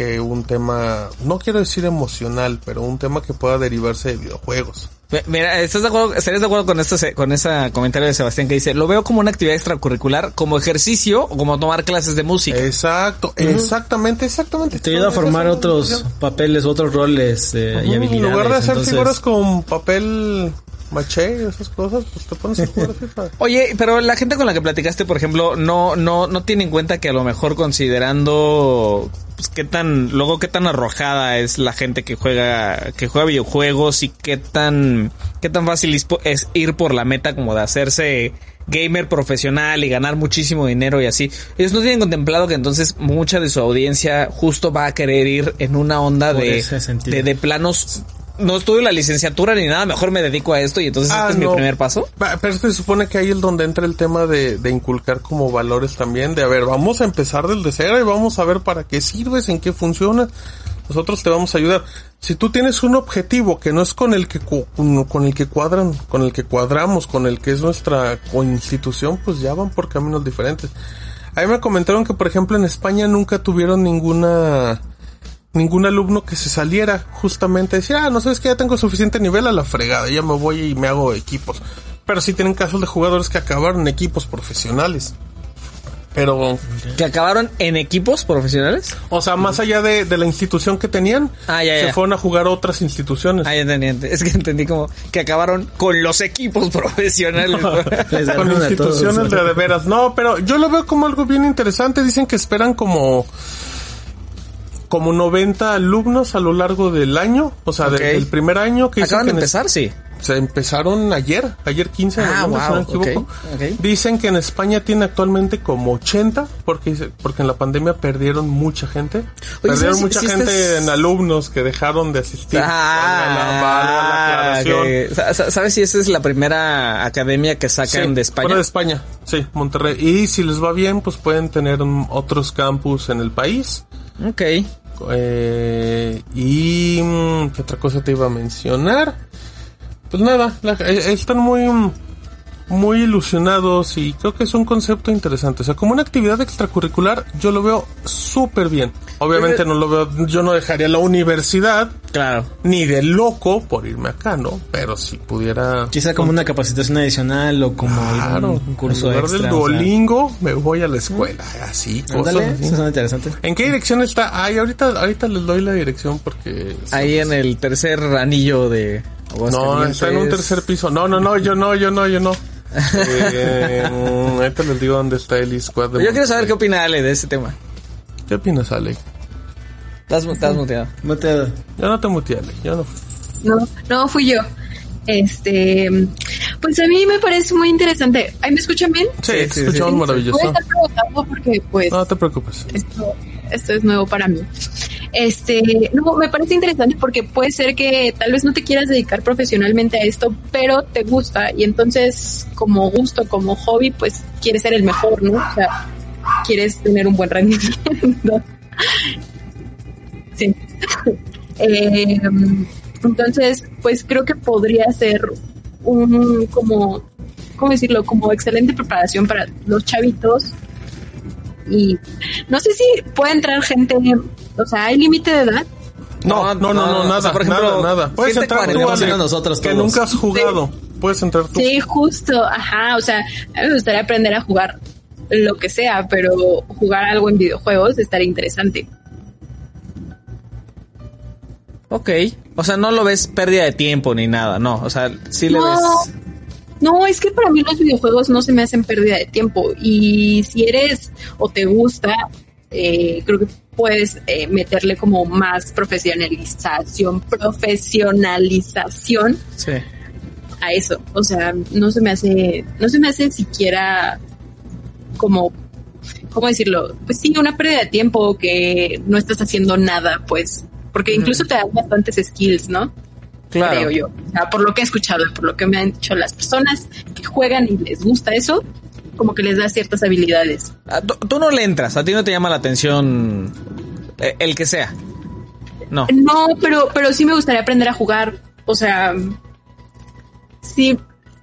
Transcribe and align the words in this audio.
que 0.00 0.18
un 0.18 0.44
tema, 0.44 1.10
no 1.24 1.38
quiero 1.38 1.58
decir 1.58 1.84
emocional, 1.84 2.58
pero 2.64 2.80
un 2.80 2.96
tema 2.96 3.20
que 3.20 3.34
pueda 3.34 3.58
derivarse 3.58 4.08
de 4.12 4.16
videojuegos. 4.16 4.88
Mi- 5.10 5.18
Mira, 5.26 5.60
¿estás 5.60 5.82
de 5.82 5.88
acuerdo, 5.88 6.14
estarías 6.14 6.40
de 6.40 6.46
acuerdo 6.46 6.64
con 6.64 6.80
esto, 6.80 6.96
con 7.14 7.32
ese 7.32 7.70
comentario 7.74 8.08
de 8.08 8.14
Sebastián 8.14 8.48
que 8.48 8.54
dice, 8.54 8.72
lo 8.72 8.86
veo 8.86 9.04
como 9.04 9.20
una 9.20 9.30
actividad 9.30 9.56
extracurricular, 9.56 10.32
como 10.34 10.56
ejercicio 10.56 11.24
o 11.24 11.36
como 11.36 11.58
tomar 11.60 11.84
clases 11.84 12.16
de 12.16 12.22
música? 12.22 12.56
Exacto, 12.58 13.34
exactamente, 13.36 14.24
exactamente. 14.24 14.78
Te 14.78 14.88
ayuda 14.90 15.08
a 15.08 15.10
formar 15.10 15.48
otros 15.48 16.02
papeles, 16.18 16.64
otros 16.64 16.94
roles 16.94 17.52
eh, 17.54 17.82
y 17.84 17.88
Ujú, 17.88 17.96
habilidades. 17.96 18.12
En 18.24 18.30
lugar 18.30 18.48
de 18.48 18.54
hacer 18.54 18.68
entonces- 18.70 18.90
figuras 18.94 19.20
con 19.20 19.62
papel 19.64 20.50
maché 20.90 21.42
y 21.42 21.46
esas 21.46 21.68
cosas, 21.68 22.04
pues 22.12 22.26
te 22.26 22.34
pones 22.36 22.60
a 22.60 22.66
jugar 22.66 22.94
FIFA. 22.94 23.30
Oye, 23.38 23.74
pero 23.76 24.00
la 24.00 24.16
gente 24.16 24.36
con 24.36 24.46
la 24.46 24.54
que 24.54 24.62
platicaste, 24.62 25.04
por 25.04 25.16
ejemplo, 25.16 25.56
no, 25.56 25.96
no, 25.96 26.26
no 26.26 26.42
tiene 26.42 26.64
en 26.64 26.70
cuenta 26.70 26.98
que 26.98 27.08
a 27.08 27.12
lo 27.12 27.24
mejor 27.24 27.54
considerando 27.54 29.10
pues, 29.36 29.48
qué 29.48 29.64
tan, 29.64 30.10
luego 30.10 30.38
qué 30.38 30.48
tan 30.48 30.66
arrojada 30.66 31.38
es 31.38 31.56
la 31.56 31.72
gente 31.72 32.02
que 32.02 32.14
juega, 32.14 32.92
que 32.96 33.08
juega 33.08 33.26
videojuegos 33.26 34.02
y 34.02 34.10
qué 34.10 34.36
tan, 34.36 35.12
qué 35.40 35.48
tan 35.48 35.64
fácil 35.64 35.94
es, 36.24 36.48
ir 36.52 36.74
por 36.74 36.92
la 36.92 37.06
meta 37.06 37.34
como 37.34 37.54
de 37.54 37.62
hacerse 37.62 38.32
gamer 38.66 39.08
profesional 39.08 39.82
y 39.82 39.88
ganar 39.88 40.16
muchísimo 40.16 40.66
dinero 40.66 41.00
y 41.00 41.06
así. 41.06 41.30
Ellos 41.56 41.72
no 41.72 41.80
tienen 41.80 42.00
contemplado 42.00 42.48
que 42.48 42.54
entonces 42.54 42.96
mucha 42.98 43.40
de 43.40 43.48
su 43.48 43.60
audiencia 43.60 44.28
justo 44.30 44.72
va 44.72 44.84
a 44.84 44.92
querer 44.92 45.26
ir 45.26 45.54
en 45.58 45.74
una 45.74 46.02
onda 46.02 46.34
de, 46.34 46.62
de, 47.06 47.22
de 47.22 47.34
planos. 47.34 48.02
No 48.40 48.56
estudio 48.56 48.80
la 48.80 48.92
licenciatura 48.92 49.54
ni 49.54 49.66
nada, 49.66 49.86
mejor 49.86 50.10
me 50.10 50.22
dedico 50.22 50.52
a 50.52 50.60
esto 50.60 50.80
y 50.80 50.86
entonces 50.86 51.12
Ah, 51.12 51.28
este 51.28 51.32
es 51.32 51.48
mi 51.48 51.54
primer 51.54 51.76
paso. 51.76 52.08
Pero 52.40 52.54
se 52.54 52.72
supone 52.72 53.06
que 53.06 53.18
ahí 53.18 53.30
es 53.30 53.40
donde 53.40 53.64
entra 53.64 53.86
el 53.86 53.96
tema 53.96 54.26
de, 54.26 54.58
de 54.58 54.70
inculcar 54.70 55.20
como 55.20 55.50
valores 55.50 55.96
también, 55.96 56.34
de 56.34 56.42
a 56.42 56.46
ver, 56.46 56.64
vamos 56.64 57.00
a 57.00 57.04
empezar 57.04 57.46
desde 57.46 57.72
cero 57.72 57.98
y 57.98 58.02
vamos 58.02 58.38
a 58.38 58.44
ver 58.44 58.60
para 58.60 58.84
qué 58.84 59.00
sirves, 59.00 59.48
en 59.48 59.60
qué 59.60 59.72
funciona. 59.72 60.28
Nosotros 60.90 61.22
te 61.22 61.30
vamos 61.30 61.54
a 61.54 61.58
ayudar. 61.58 61.84
Si 62.18 62.34
tú 62.34 62.50
tienes 62.50 62.82
un 62.82 62.96
objetivo 62.96 63.60
que 63.60 63.72
no 63.72 63.80
es 63.80 63.94
con 63.94 64.12
el 64.12 64.26
que 64.26 64.40
con 64.40 65.24
el 65.24 65.34
que 65.34 65.46
cuadran, 65.46 65.94
con 66.08 66.22
el 66.22 66.32
que 66.32 66.42
cuadramos, 66.42 67.06
con 67.06 67.26
el 67.26 67.38
que 67.38 67.52
es 67.52 67.60
nuestra 67.62 68.18
institución, 68.32 69.20
pues 69.24 69.38
ya 69.38 69.54
van 69.54 69.70
por 69.70 69.88
caminos 69.88 70.24
diferentes. 70.24 70.68
A 71.36 71.42
mí 71.42 71.46
me 71.46 71.60
comentaron 71.60 72.04
que 72.04 72.12
por 72.12 72.26
ejemplo 72.26 72.56
en 72.56 72.64
España 72.64 73.06
nunca 73.06 73.40
tuvieron 73.40 73.84
ninguna 73.84 74.80
ningún 75.52 75.84
alumno 75.86 76.24
que 76.24 76.36
se 76.36 76.48
saliera 76.48 77.04
justamente 77.12 77.76
a 77.76 77.80
decir, 77.80 77.96
ah, 77.96 78.10
no 78.10 78.20
sabes 78.20 78.38
que 78.40 78.48
ya 78.48 78.56
tengo 78.56 78.76
suficiente 78.76 79.18
nivel 79.20 79.46
a 79.46 79.52
la 79.52 79.64
fregada, 79.64 80.08
ya 80.08 80.22
me 80.22 80.34
voy 80.34 80.60
y 80.70 80.74
me 80.74 80.86
hago 80.88 81.12
equipos. 81.12 81.60
Pero 82.06 82.20
sí 82.20 82.32
tienen 82.32 82.54
casos 82.54 82.80
de 82.80 82.86
jugadores 82.86 83.28
que 83.28 83.38
acabaron 83.38 83.82
en 83.82 83.88
equipos 83.88 84.26
profesionales. 84.26 85.14
Pero, 86.12 86.58
Que 86.96 87.04
acabaron 87.04 87.50
en 87.60 87.76
equipos 87.76 88.24
profesionales. 88.24 88.96
o 89.10 89.20
sea, 89.22 89.36
más 89.36 89.60
allá 89.60 89.80
de, 89.80 90.04
de 90.04 90.18
la 90.18 90.26
institución 90.26 90.76
que 90.76 90.88
tenían, 90.88 91.30
Ah, 91.46 91.62
ya, 91.62 91.86
se 91.86 91.92
fueron 91.92 92.12
a 92.12 92.18
jugar 92.18 92.46
a 92.46 92.50
otras 92.50 92.82
instituciones. 92.82 93.46
Ah, 93.46 93.54
ya 93.54 93.60
entendí, 93.60 93.86
ent- 93.86 94.10
Es 94.10 94.24
que 94.24 94.30
entendí 94.30 94.66
como 94.66 94.90
que 95.12 95.20
acabaron 95.20 95.70
con 95.76 96.02
los 96.02 96.20
equipos 96.20 96.68
profesionales. 96.72 97.60
Les 98.10 98.28
con 98.30 98.50
instituciones 98.50 99.14
todos. 99.14 99.30
de 99.30 99.44
de 99.44 99.52
veras. 99.52 99.86
No, 99.86 100.12
pero 100.16 100.38
yo 100.40 100.58
lo 100.58 100.68
veo 100.68 100.84
como 100.84 101.06
algo 101.06 101.26
bien 101.26 101.44
interesante. 101.44 102.02
Dicen 102.02 102.26
que 102.26 102.34
esperan 102.34 102.74
como 102.74 103.24
como 104.90 105.12
90 105.14 105.72
alumnos 105.72 106.34
a 106.34 106.40
lo 106.40 106.52
largo 106.52 106.90
del 106.90 107.16
año, 107.16 107.52
o 107.64 107.72
sea, 107.72 107.86
Ok. 107.86 107.92
desde 107.92 108.16
el 108.16 108.26
primer 108.26 108.58
año 108.58 108.90
que 108.90 109.02
Acaban 109.04 109.24
de 109.26 109.32
empezar, 109.32 109.70
sí. 109.70 109.90
Se 110.20 110.36
empezaron 110.36 111.14
ayer, 111.14 111.54
ayer 111.64 111.88
15 111.88 112.20
de 112.20 112.26
Ah, 112.26 112.42
noviembre, 112.46 112.60
si 112.60 112.68
no 112.68 112.74
me 112.74 112.84
wow, 112.84 113.02
equivoco. 113.02 113.20
ok, 113.54 113.54
ok. 113.54 113.80
Dicen 113.80 114.18
que 114.18 114.26
en 114.28 114.36
España 114.36 114.80
tiene 114.80 115.06
actualmente 115.06 115.60
como 115.60 115.92
80, 115.92 116.46
porque, 116.66 117.10
porque 117.22 117.40
en 117.40 117.46
la 117.48 117.54
pandemia 117.54 117.94
perdieron 117.94 118.46
mucha 118.46 118.86
gente. 118.86 119.24
perdieron 119.62 119.94
¿sabes? 119.96 120.00
mucha 120.02 120.20
Si 120.20 120.26
gente 120.26 120.42
estás- 120.74 120.82
en 120.82 120.90
alumnos 120.90 121.48
que 121.48 121.62
dejaron 121.62 122.12
de 122.12 122.18
asistir. 122.18 122.60
Valga 122.60 122.74
la- 123.34 123.62
valga 123.62 124.64
la 125.14 125.28
Ah, 125.30 125.32
sa- 125.34 125.50
¿Sabes 125.50 125.72
si 125.72 125.80
esa 125.82 125.98
es 125.98 126.08
la 126.08 126.20
primera 126.20 127.06
academia 127.06 127.58
que 127.58 127.70
sacan 127.70 128.08
Sí, 128.08 128.14
de 128.14 128.20
España? 128.20 128.42
Fuera 128.42 128.56
de 128.56 128.62
España, 128.62 129.02
sí, 129.24 129.46
Monterrey. 129.54 129.96
Y 129.98 130.26
si 130.26 130.42
les 130.42 130.62
va 130.62 130.72
bien, 130.72 131.00
pues 131.00 131.16
pueden 131.16 131.48
tener 131.48 131.78
otros 132.10 132.52
campus 132.52 133.08
en 133.08 133.20
el 133.20 133.30
país. 133.30 133.84
Ok. 134.28 134.42
Eh, 135.10 136.22
y 136.34 137.00
mm, 137.02 137.50
qué 137.50 137.62
otra 137.62 137.78
cosa 137.78 138.02
te 138.02 138.12
iba 138.12 138.26
a 138.26 138.30
mencionar. 138.30 139.14
Pues 140.10 140.22
nada, 140.22 140.52
eh, 140.80 141.12
están 141.12 141.38
muy 141.38 141.68
muy 142.70 143.02
ilusionados 143.02 143.96
y 143.98 144.12
creo 144.14 144.34
que 144.34 144.44
es 144.44 144.54
un 144.54 144.64
concepto 144.64 145.10
interesante. 145.10 145.62
O 145.62 145.64
sea, 145.64 145.74
como 145.74 145.92
una 145.92 146.02
actividad 146.02 146.40
extracurricular, 146.40 147.26
yo 147.38 147.50
lo 147.50 147.62
veo 147.62 147.86
súper 148.04 148.68
bien. 148.68 148.92
Obviamente 149.18 149.64
no 149.64 149.74
lo 149.74 149.88
veo, 149.88 150.26
yo 150.26 150.42
no 150.42 150.52
dejaría 150.52 150.88
la 150.88 150.98
universidad 150.98 151.90
Claro. 152.12 152.44
ni 152.64 152.86
de 152.86 153.02
loco 153.02 153.62
por 153.62 153.86
irme 153.86 154.08
acá, 154.08 154.36
¿no? 154.36 154.60
Pero 154.72 154.96
si 154.96 155.16
pudiera 155.16 155.86
Quizá 155.90 156.14
como 156.14 156.30
una 156.30 156.44
capacitación 156.44 156.96
adicional 156.98 157.62
o 157.62 157.74
como 157.74 157.94
Claro, 158.14 158.34
algún 158.52 158.74
curso 158.74 159.06
en 159.12 159.18
lugar 159.18 159.24
extra. 159.24 159.38
del 159.38 159.40
o 159.40 159.42
sea. 159.42 159.50
Duolingo 159.50 160.36
me 160.40 160.54
voy 160.54 160.82
a 160.82 160.88
la 160.88 160.96
escuela, 160.96 161.44
así, 161.68 162.02
cosas 162.02 162.16
Ándale, 162.34 162.44
así. 162.46 162.64
eso 162.64 162.70
suena 162.76 162.88
interesante. 162.88 163.30
¿En 163.42 163.54
qué 163.54 163.64
dirección 163.64 164.00
está? 164.02 164.42
Ay, 164.44 164.58
ahorita, 164.58 164.88
ahorita 165.00 165.28
les 165.28 165.44
doy 165.44 165.60
la 165.60 165.72
dirección 165.72 166.18
porque... 166.18 166.76
Ahí 166.92 167.18
en 167.18 167.32
el 167.32 167.56
tercer 167.58 168.00
anillo 168.16 168.68
de 168.68 169.02
No, 169.38 169.84
está 169.84 170.08
en 170.10 170.16
un 170.16 170.28
tercer 170.28 170.62
piso. 170.62 170.90
No, 170.90 171.06
no, 171.06 171.20
no, 171.20 171.36
yo 171.38 171.54
no, 171.54 171.74
yo 171.74 171.90
no, 171.90 172.06
yo 172.08 172.18
no. 172.20 172.32
Eh, 172.74 173.82
ahorita 173.90 174.62
les 174.62 174.80
digo 174.80 174.96
dónde 174.96 175.16
está 175.16 175.38
el 175.38 175.60
squad 175.60 175.90
de 175.90 176.04
Yo 176.04 176.10
quiero 176.12 176.26
saber 176.26 176.46
qué 176.46 176.52
opina 176.52 176.84
Ale 176.84 177.02
de 177.02 177.10
ese 177.12 177.26
tema. 177.26 177.54
¿Qué 178.28 178.34
opinas, 178.36 178.70
Ale? 178.72 178.96
Estás, 180.02 180.24
estás 180.24 180.54
muteado. 180.56 180.86
Muteado. 181.02 181.48
Yo 181.78 181.88
no 181.88 181.98
te 182.00 182.08
muteé, 182.08 182.38
Ale. 182.38 182.52
Yo 182.64 182.76
no. 182.76 182.86
No, 183.44 183.68
no 183.88 184.08
fui 184.08 184.30
yo. 184.30 184.40
Este, 185.06 185.88
pues 186.60 186.78
a 186.78 186.86
mí 186.86 187.06
me 187.06 187.18
parece 187.18 187.54
muy 187.54 187.68
interesante. 187.70 188.32
¿Ahí 188.42 188.52
me 188.52 188.60
escuchan 188.60 188.92
bien? 188.92 189.06
Sí, 189.22 189.32
Sí, 189.32 189.32
te 189.32 189.48
sí, 189.50 189.60
escuchamos 189.60 189.92
Voy 189.92 190.02
a 190.02 190.06
maravilloso. 190.06 190.46
estar 190.46 190.64
preguntando 190.66 191.24
porque 191.24 191.62
pues 191.70 191.90
No 191.90 192.04
te 192.06 192.16
preocupes. 192.16 192.66
esto, 192.72 193.14
esto 193.50 193.72
es 193.72 193.82
nuevo 193.84 194.06
para 194.06 194.28
mí. 194.28 194.40
Este, 195.12 195.90
no, 195.92 196.14
me 196.16 196.28
parece 196.28 196.54
interesante 196.54 196.96
porque 196.98 197.24
puede 197.24 197.50
ser 197.50 197.74
que 197.74 198.14
tal 198.16 198.30
vez 198.30 198.44
no 198.44 198.52
te 198.52 198.62
quieras 198.62 198.88
dedicar 198.88 199.22
profesionalmente 199.22 199.98
a 199.98 200.04
esto, 200.04 200.34
pero 200.52 200.82
te 200.82 201.02
gusta 201.02 201.50
y 201.52 201.64
entonces 201.64 202.46
como 202.54 202.90
gusto, 202.90 203.26
como 203.28 203.56
hobby, 203.56 203.90
pues 203.90 204.22
quieres 204.40 204.62
ser 204.62 204.74
el 204.74 204.84
mejor, 204.84 205.22
¿no? 205.22 205.32
O 205.32 205.54
sea, 205.54 205.88
quieres 206.46 206.76
tener 206.78 207.06
un 207.06 207.16
buen 207.16 207.30
rendimiento. 207.30 208.42
Sí. 210.34 210.54
Eh, 211.62 212.18
entonces, 213.04 213.64
pues 213.82 214.02
creo 214.02 214.24
que 214.24 214.34
podría 214.34 214.90
ser 214.92 215.20
un 215.84 216.46
como, 216.46 217.02
¿cómo 217.56 217.72
decirlo? 217.72 218.02
Como 218.02 218.32
excelente 218.32 218.72
preparación 218.72 219.26
para 219.26 219.46
los 219.66 219.84
chavitos. 219.84 220.54
Y 221.70 221.98
no 222.48 222.58
sé 222.60 222.70
si 222.72 222.84
puede 223.14 223.32
entrar 223.32 223.62
gente, 223.62 223.94
o 224.62 224.66
sea, 224.66 224.86
¿hay 224.86 224.96
límite 224.98 225.30
de 225.30 225.42
edad? 225.42 225.66
No, 226.24 226.54
no, 226.54 226.54
no, 226.54 226.74
no, 226.74 226.86
no, 226.86 227.00
o 227.00 227.04
nada, 227.04 227.22
sea, 227.22 227.32
por 227.32 227.42
ejemplo, 227.42 227.82
nada, 227.82 227.94
nada. 227.94 228.12
Puedes 228.14 228.36
entrar 228.36 228.70
tú, 228.70 228.88
Ale, 228.88 229.06
nosotros 229.16 229.60
que 229.60 229.70
todos. 229.70 229.82
nunca 229.84 230.02
has 230.02 230.14
jugado. 230.14 230.70
Puedes 231.00 231.22
entrar 231.22 231.44
tú. 231.48 231.58
Sí, 231.60 231.80
justo, 231.80 232.44
ajá, 232.44 232.96
o 232.96 233.00
sea, 233.00 233.20
a 233.20 233.62
mí 233.62 233.68
me 233.68 233.72
gustaría 233.74 234.00
aprender 234.02 234.34
a 234.34 234.42
jugar 234.42 234.78
lo 235.30 235.54
que 235.54 235.68
sea, 235.70 236.06
pero 236.08 236.32
jugar 236.68 237.04
algo 237.04 237.30
en 237.30 237.38
videojuegos 237.38 237.98
estaría 237.98 238.26
interesante. 238.26 238.86
Ok. 241.88 242.10
O 242.56 242.64
sea, 242.64 242.76
no 242.76 242.90
lo 242.92 243.04
ves 243.04 243.26
pérdida 243.26 243.64
de 243.64 243.72
tiempo 243.72 244.14
ni 244.14 244.26
nada, 244.28 244.58
no. 244.58 244.80
O 244.84 244.90
sea, 244.90 245.10
sí 245.30 245.48
le 245.48 245.58
No. 245.58 245.64
ves. 245.70 246.14
No, 246.80 247.06
es 247.06 247.20
que 247.20 247.30
para 247.30 247.50
mí 247.50 247.62
los 247.62 247.78
videojuegos 247.78 248.30
no 248.30 248.40
se 248.40 248.52
me 248.52 248.62
hacen 248.62 248.84
pérdida 248.84 249.16
de 249.16 249.26
tiempo. 249.26 249.70
Y 249.80 250.42
si 250.44 250.64
eres 250.64 251.10
o 251.38 251.48
te 251.48 251.64
gusta, 251.66 252.14
eh, 252.70 253.22
creo 253.24 253.38
que 253.40 253.46
puedes 253.76 254.18
eh, 254.26 254.46
meterle 254.46 254.96
como 254.96 255.24
más 255.24 255.72
profesionalización, 255.72 257.20
profesionalización 257.20 259.36
Sí. 259.56 259.72
a 260.60 260.72
eso. 260.72 261.00
O 261.14 261.22
sea, 261.22 261.54
no 261.72 261.90
se 261.90 262.00
me 262.00 262.10
hace, 262.10 262.64
no 262.78 262.88
se 262.88 262.98
me 262.98 263.08
hace 263.08 263.30
siquiera 263.30 264.18
como, 265.16 265.52
¿cómo 266.32 266.46
decirlo? 266.48 266.96
Pues 267.06 267.20
sí, 267.20 267.32
una 267.38 267.56
pérdida 267.56 267.80
de 267.80 267.86
tiempo 267.86 268.36
que 268.38 269.00
no 269.06 269.18
estás 269.18 269.40
haciendo 269.40 269.76
nada, 269.76 270.22
pues. 270.26 270.64
Porque 270.92 271.14
incluso 271.14 271.44
te 271.44 271.54
dan 271.54 271.68
bastantes 271.72 272.16
skills, 272.26 272.68
¿no? 272.68 272.92
Claro. 273.50 273.72
creo 273.80 273.90
yo. 273.90 274.06
O 274.06 274.30
sea, 274.30 274.48
por 274.48 274.60
lo 274.60 274.72
que 274.74 274.80
he 274.80 274.84
escuchado, 274.84 275.24
por 275.34 275.44
lo 275.44 275.56
que 275.56 275.66
me 275.66 275.76
han 275.78 275.92
dicho 275.92 276.14
las 276.14 276.32
personas 276.32 276.88
que 277.14 277.24
juegan 277.24 277.66
y 277.68 277.76
les 277.78 278.02
gusta 278.04 278.32
eso, 278.32 278.62
como 279.20 279.34
que 279.34 279.42
les 279.42 279.58
da 279.58 279.68
ciertas 279.68 280.02
habilidades. 280.02 280.72
Ah, 280.86 281.02
tú, 281.02 281.14
tú 281.28 281.38
no 281.38 281.50
le 281.50 281.62
entras, 281.62 281.94
a 281.98 282.02
ti 282.02 282.14
no 282.14 282.24
te 282.24 282.30
llama 282.30 282.48
la 282.48 282.56
atención 282.56 283.52
eh, 284.16 284.34
el 284.38 284.54
que 284.54 284.64
sea. 284.64 284.94
No. 285.90 286.06
No, 286.10 286.46
pero, 286.58 286.88
pero 286.94 287.12
sí 287.12 287.26
me 287.26 287.34
gustaría 287.34 287.60
aprender 287.60 287.86
a 287.86 287.92
jugar. 287.92 288.40
O 288.64 288.74
sea, 288.74 289.12
sí, 290.62 290.96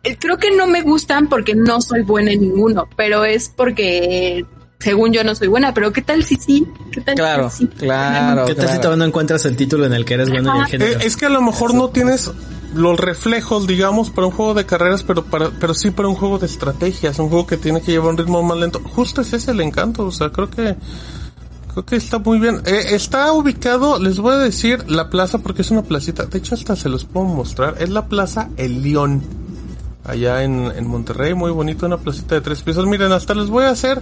eh, 0.04 0.18
creo 0.20 0.38
que 0.40 0.50
no 0.56 0.66
me 0.66 0.82
gustan 0.82 1.28
porque 1.30 1.54
no 1.54 1.80
soy 1.82 2.02
buena 2.02 2.32
en 2.32 2.42
ninguno, 2.42 2.88
pero 2.96 3.26
es 3.26 3.50
porque 3.56 4.44
según 4.80 5.14
yo 5.14 5.24
no 5.24 5.36
soy 5.36 5.48
buena, 5.50 5.72
pero 5.72 5.94
¿qué 5.94 6.02
tal 6.02 6.24
si 6.24 6.36
sí? 6.38 6.66
¿Qué 6.92 7.02
tal 7.02 7.14
Claro, 7.14 7.50
si 7.52 7.66
sí? 7.66 7.68
claro. 7.78 8.46
¿Qué 8.46 8.56
tal 8.56 8.70
si 8.70 8.78
todavía 8.78 8.98
no 8.98 9.06
encuentras 9.06 9.46
el 9.46 9.56
título 9.56 9.86
en 9.86 9.94
el 9.94 10.04
que 10.04 10.16
eres 10.16 10.32
bueno 10.32 10.52
en 10.52 10.58
el 10.62 10.64
Eh, 10.66 10.70
género? 10.70 11.00
es 11.02 11.16
que 11.16 11.28
a 11.28 11.30
lo 11.30 11.42
mejor 11.44 11.76
no 11.76 11.90
tienes 11.90 12.32
los 12.78 13.00
reflejos, 13.00 13.68
digamos, 13.68 14.10
para 14.10 14.28
un 14.28 14.34
juego 14.34 14.54
de 14.54 14.66
carreras, 14.66 15.04
pero 15.04 15.26
para, 15.26 15.50
pero 15.50 15.74
sí 15.74 15.92
para 15.92 16.08
un 16.08 16.16
juego 16.16 16.38
de 16.40 16.46
estrategias, 16.46 17.20
un 17.20 17.30
juego 17.30 17.48
que 17.48 17.58
tiene 17.58 17.82
que 17.82 17.92
llevar 17.92 18.12
un 18.12 18.18
ritmo 18.18 18.42
más 18.44 18.58
lento. 18.58 18.80
Justo 18.84 19.22
ese 19.22 19.38
es 19.38 19.48
el 19.48 19.60
encanto, 19.62 20.06
o 20.06 20.12
sea, 20.12 20.30
creo 20.30 20.50
que, 20.50 20.76
creo 21.74 21.86
que 21.86 21.96
está 21.96 22.20
muy 22.20 22.40
bien. 22.40 22.62
Eh, 22.66 22.90
está 22.92 23.32
ubicado, 23.34 24.00
les 24.00 24.20
voy 24.20 24.34
a 24.34 24.38
decir 24.38 24.90
la 24.90 25.10
plaza 25.10 25.40
porque 25.40 25.64
es 25.64 25.72
una 25.72 25.84
placita, 25.84 26.26
de 26.26 26.38
hecho 26.38 26.56
hasta 26.56 26.76
se 26.76 26.90
los 26.90 27.06
puedo 27.06 27.26
mostrar, 27.26 27.76
es 27.80 27.90
la 27.90 28.06
plaza 28.06 28.50
El 28.58 28.82
León, 28.82 29.22
allá 30.06 30.44
en, 30.44 30.72
en 30.76 30.88
Monterrey, 30.88 31.34
muy 31.34 31.52
bonito, 31.52 31.86
una 31.86 31.98
placita 31.98 32.36
de 32.36 32.42
tres 32.42 32.62
pisos. 32.62 32.86
Miren, 32.86 33.12
hasta 33.12 33.34
les 33.34 33.50
voy 33.50 33.66
a 33.66 33.72
hacer 33.72 34.02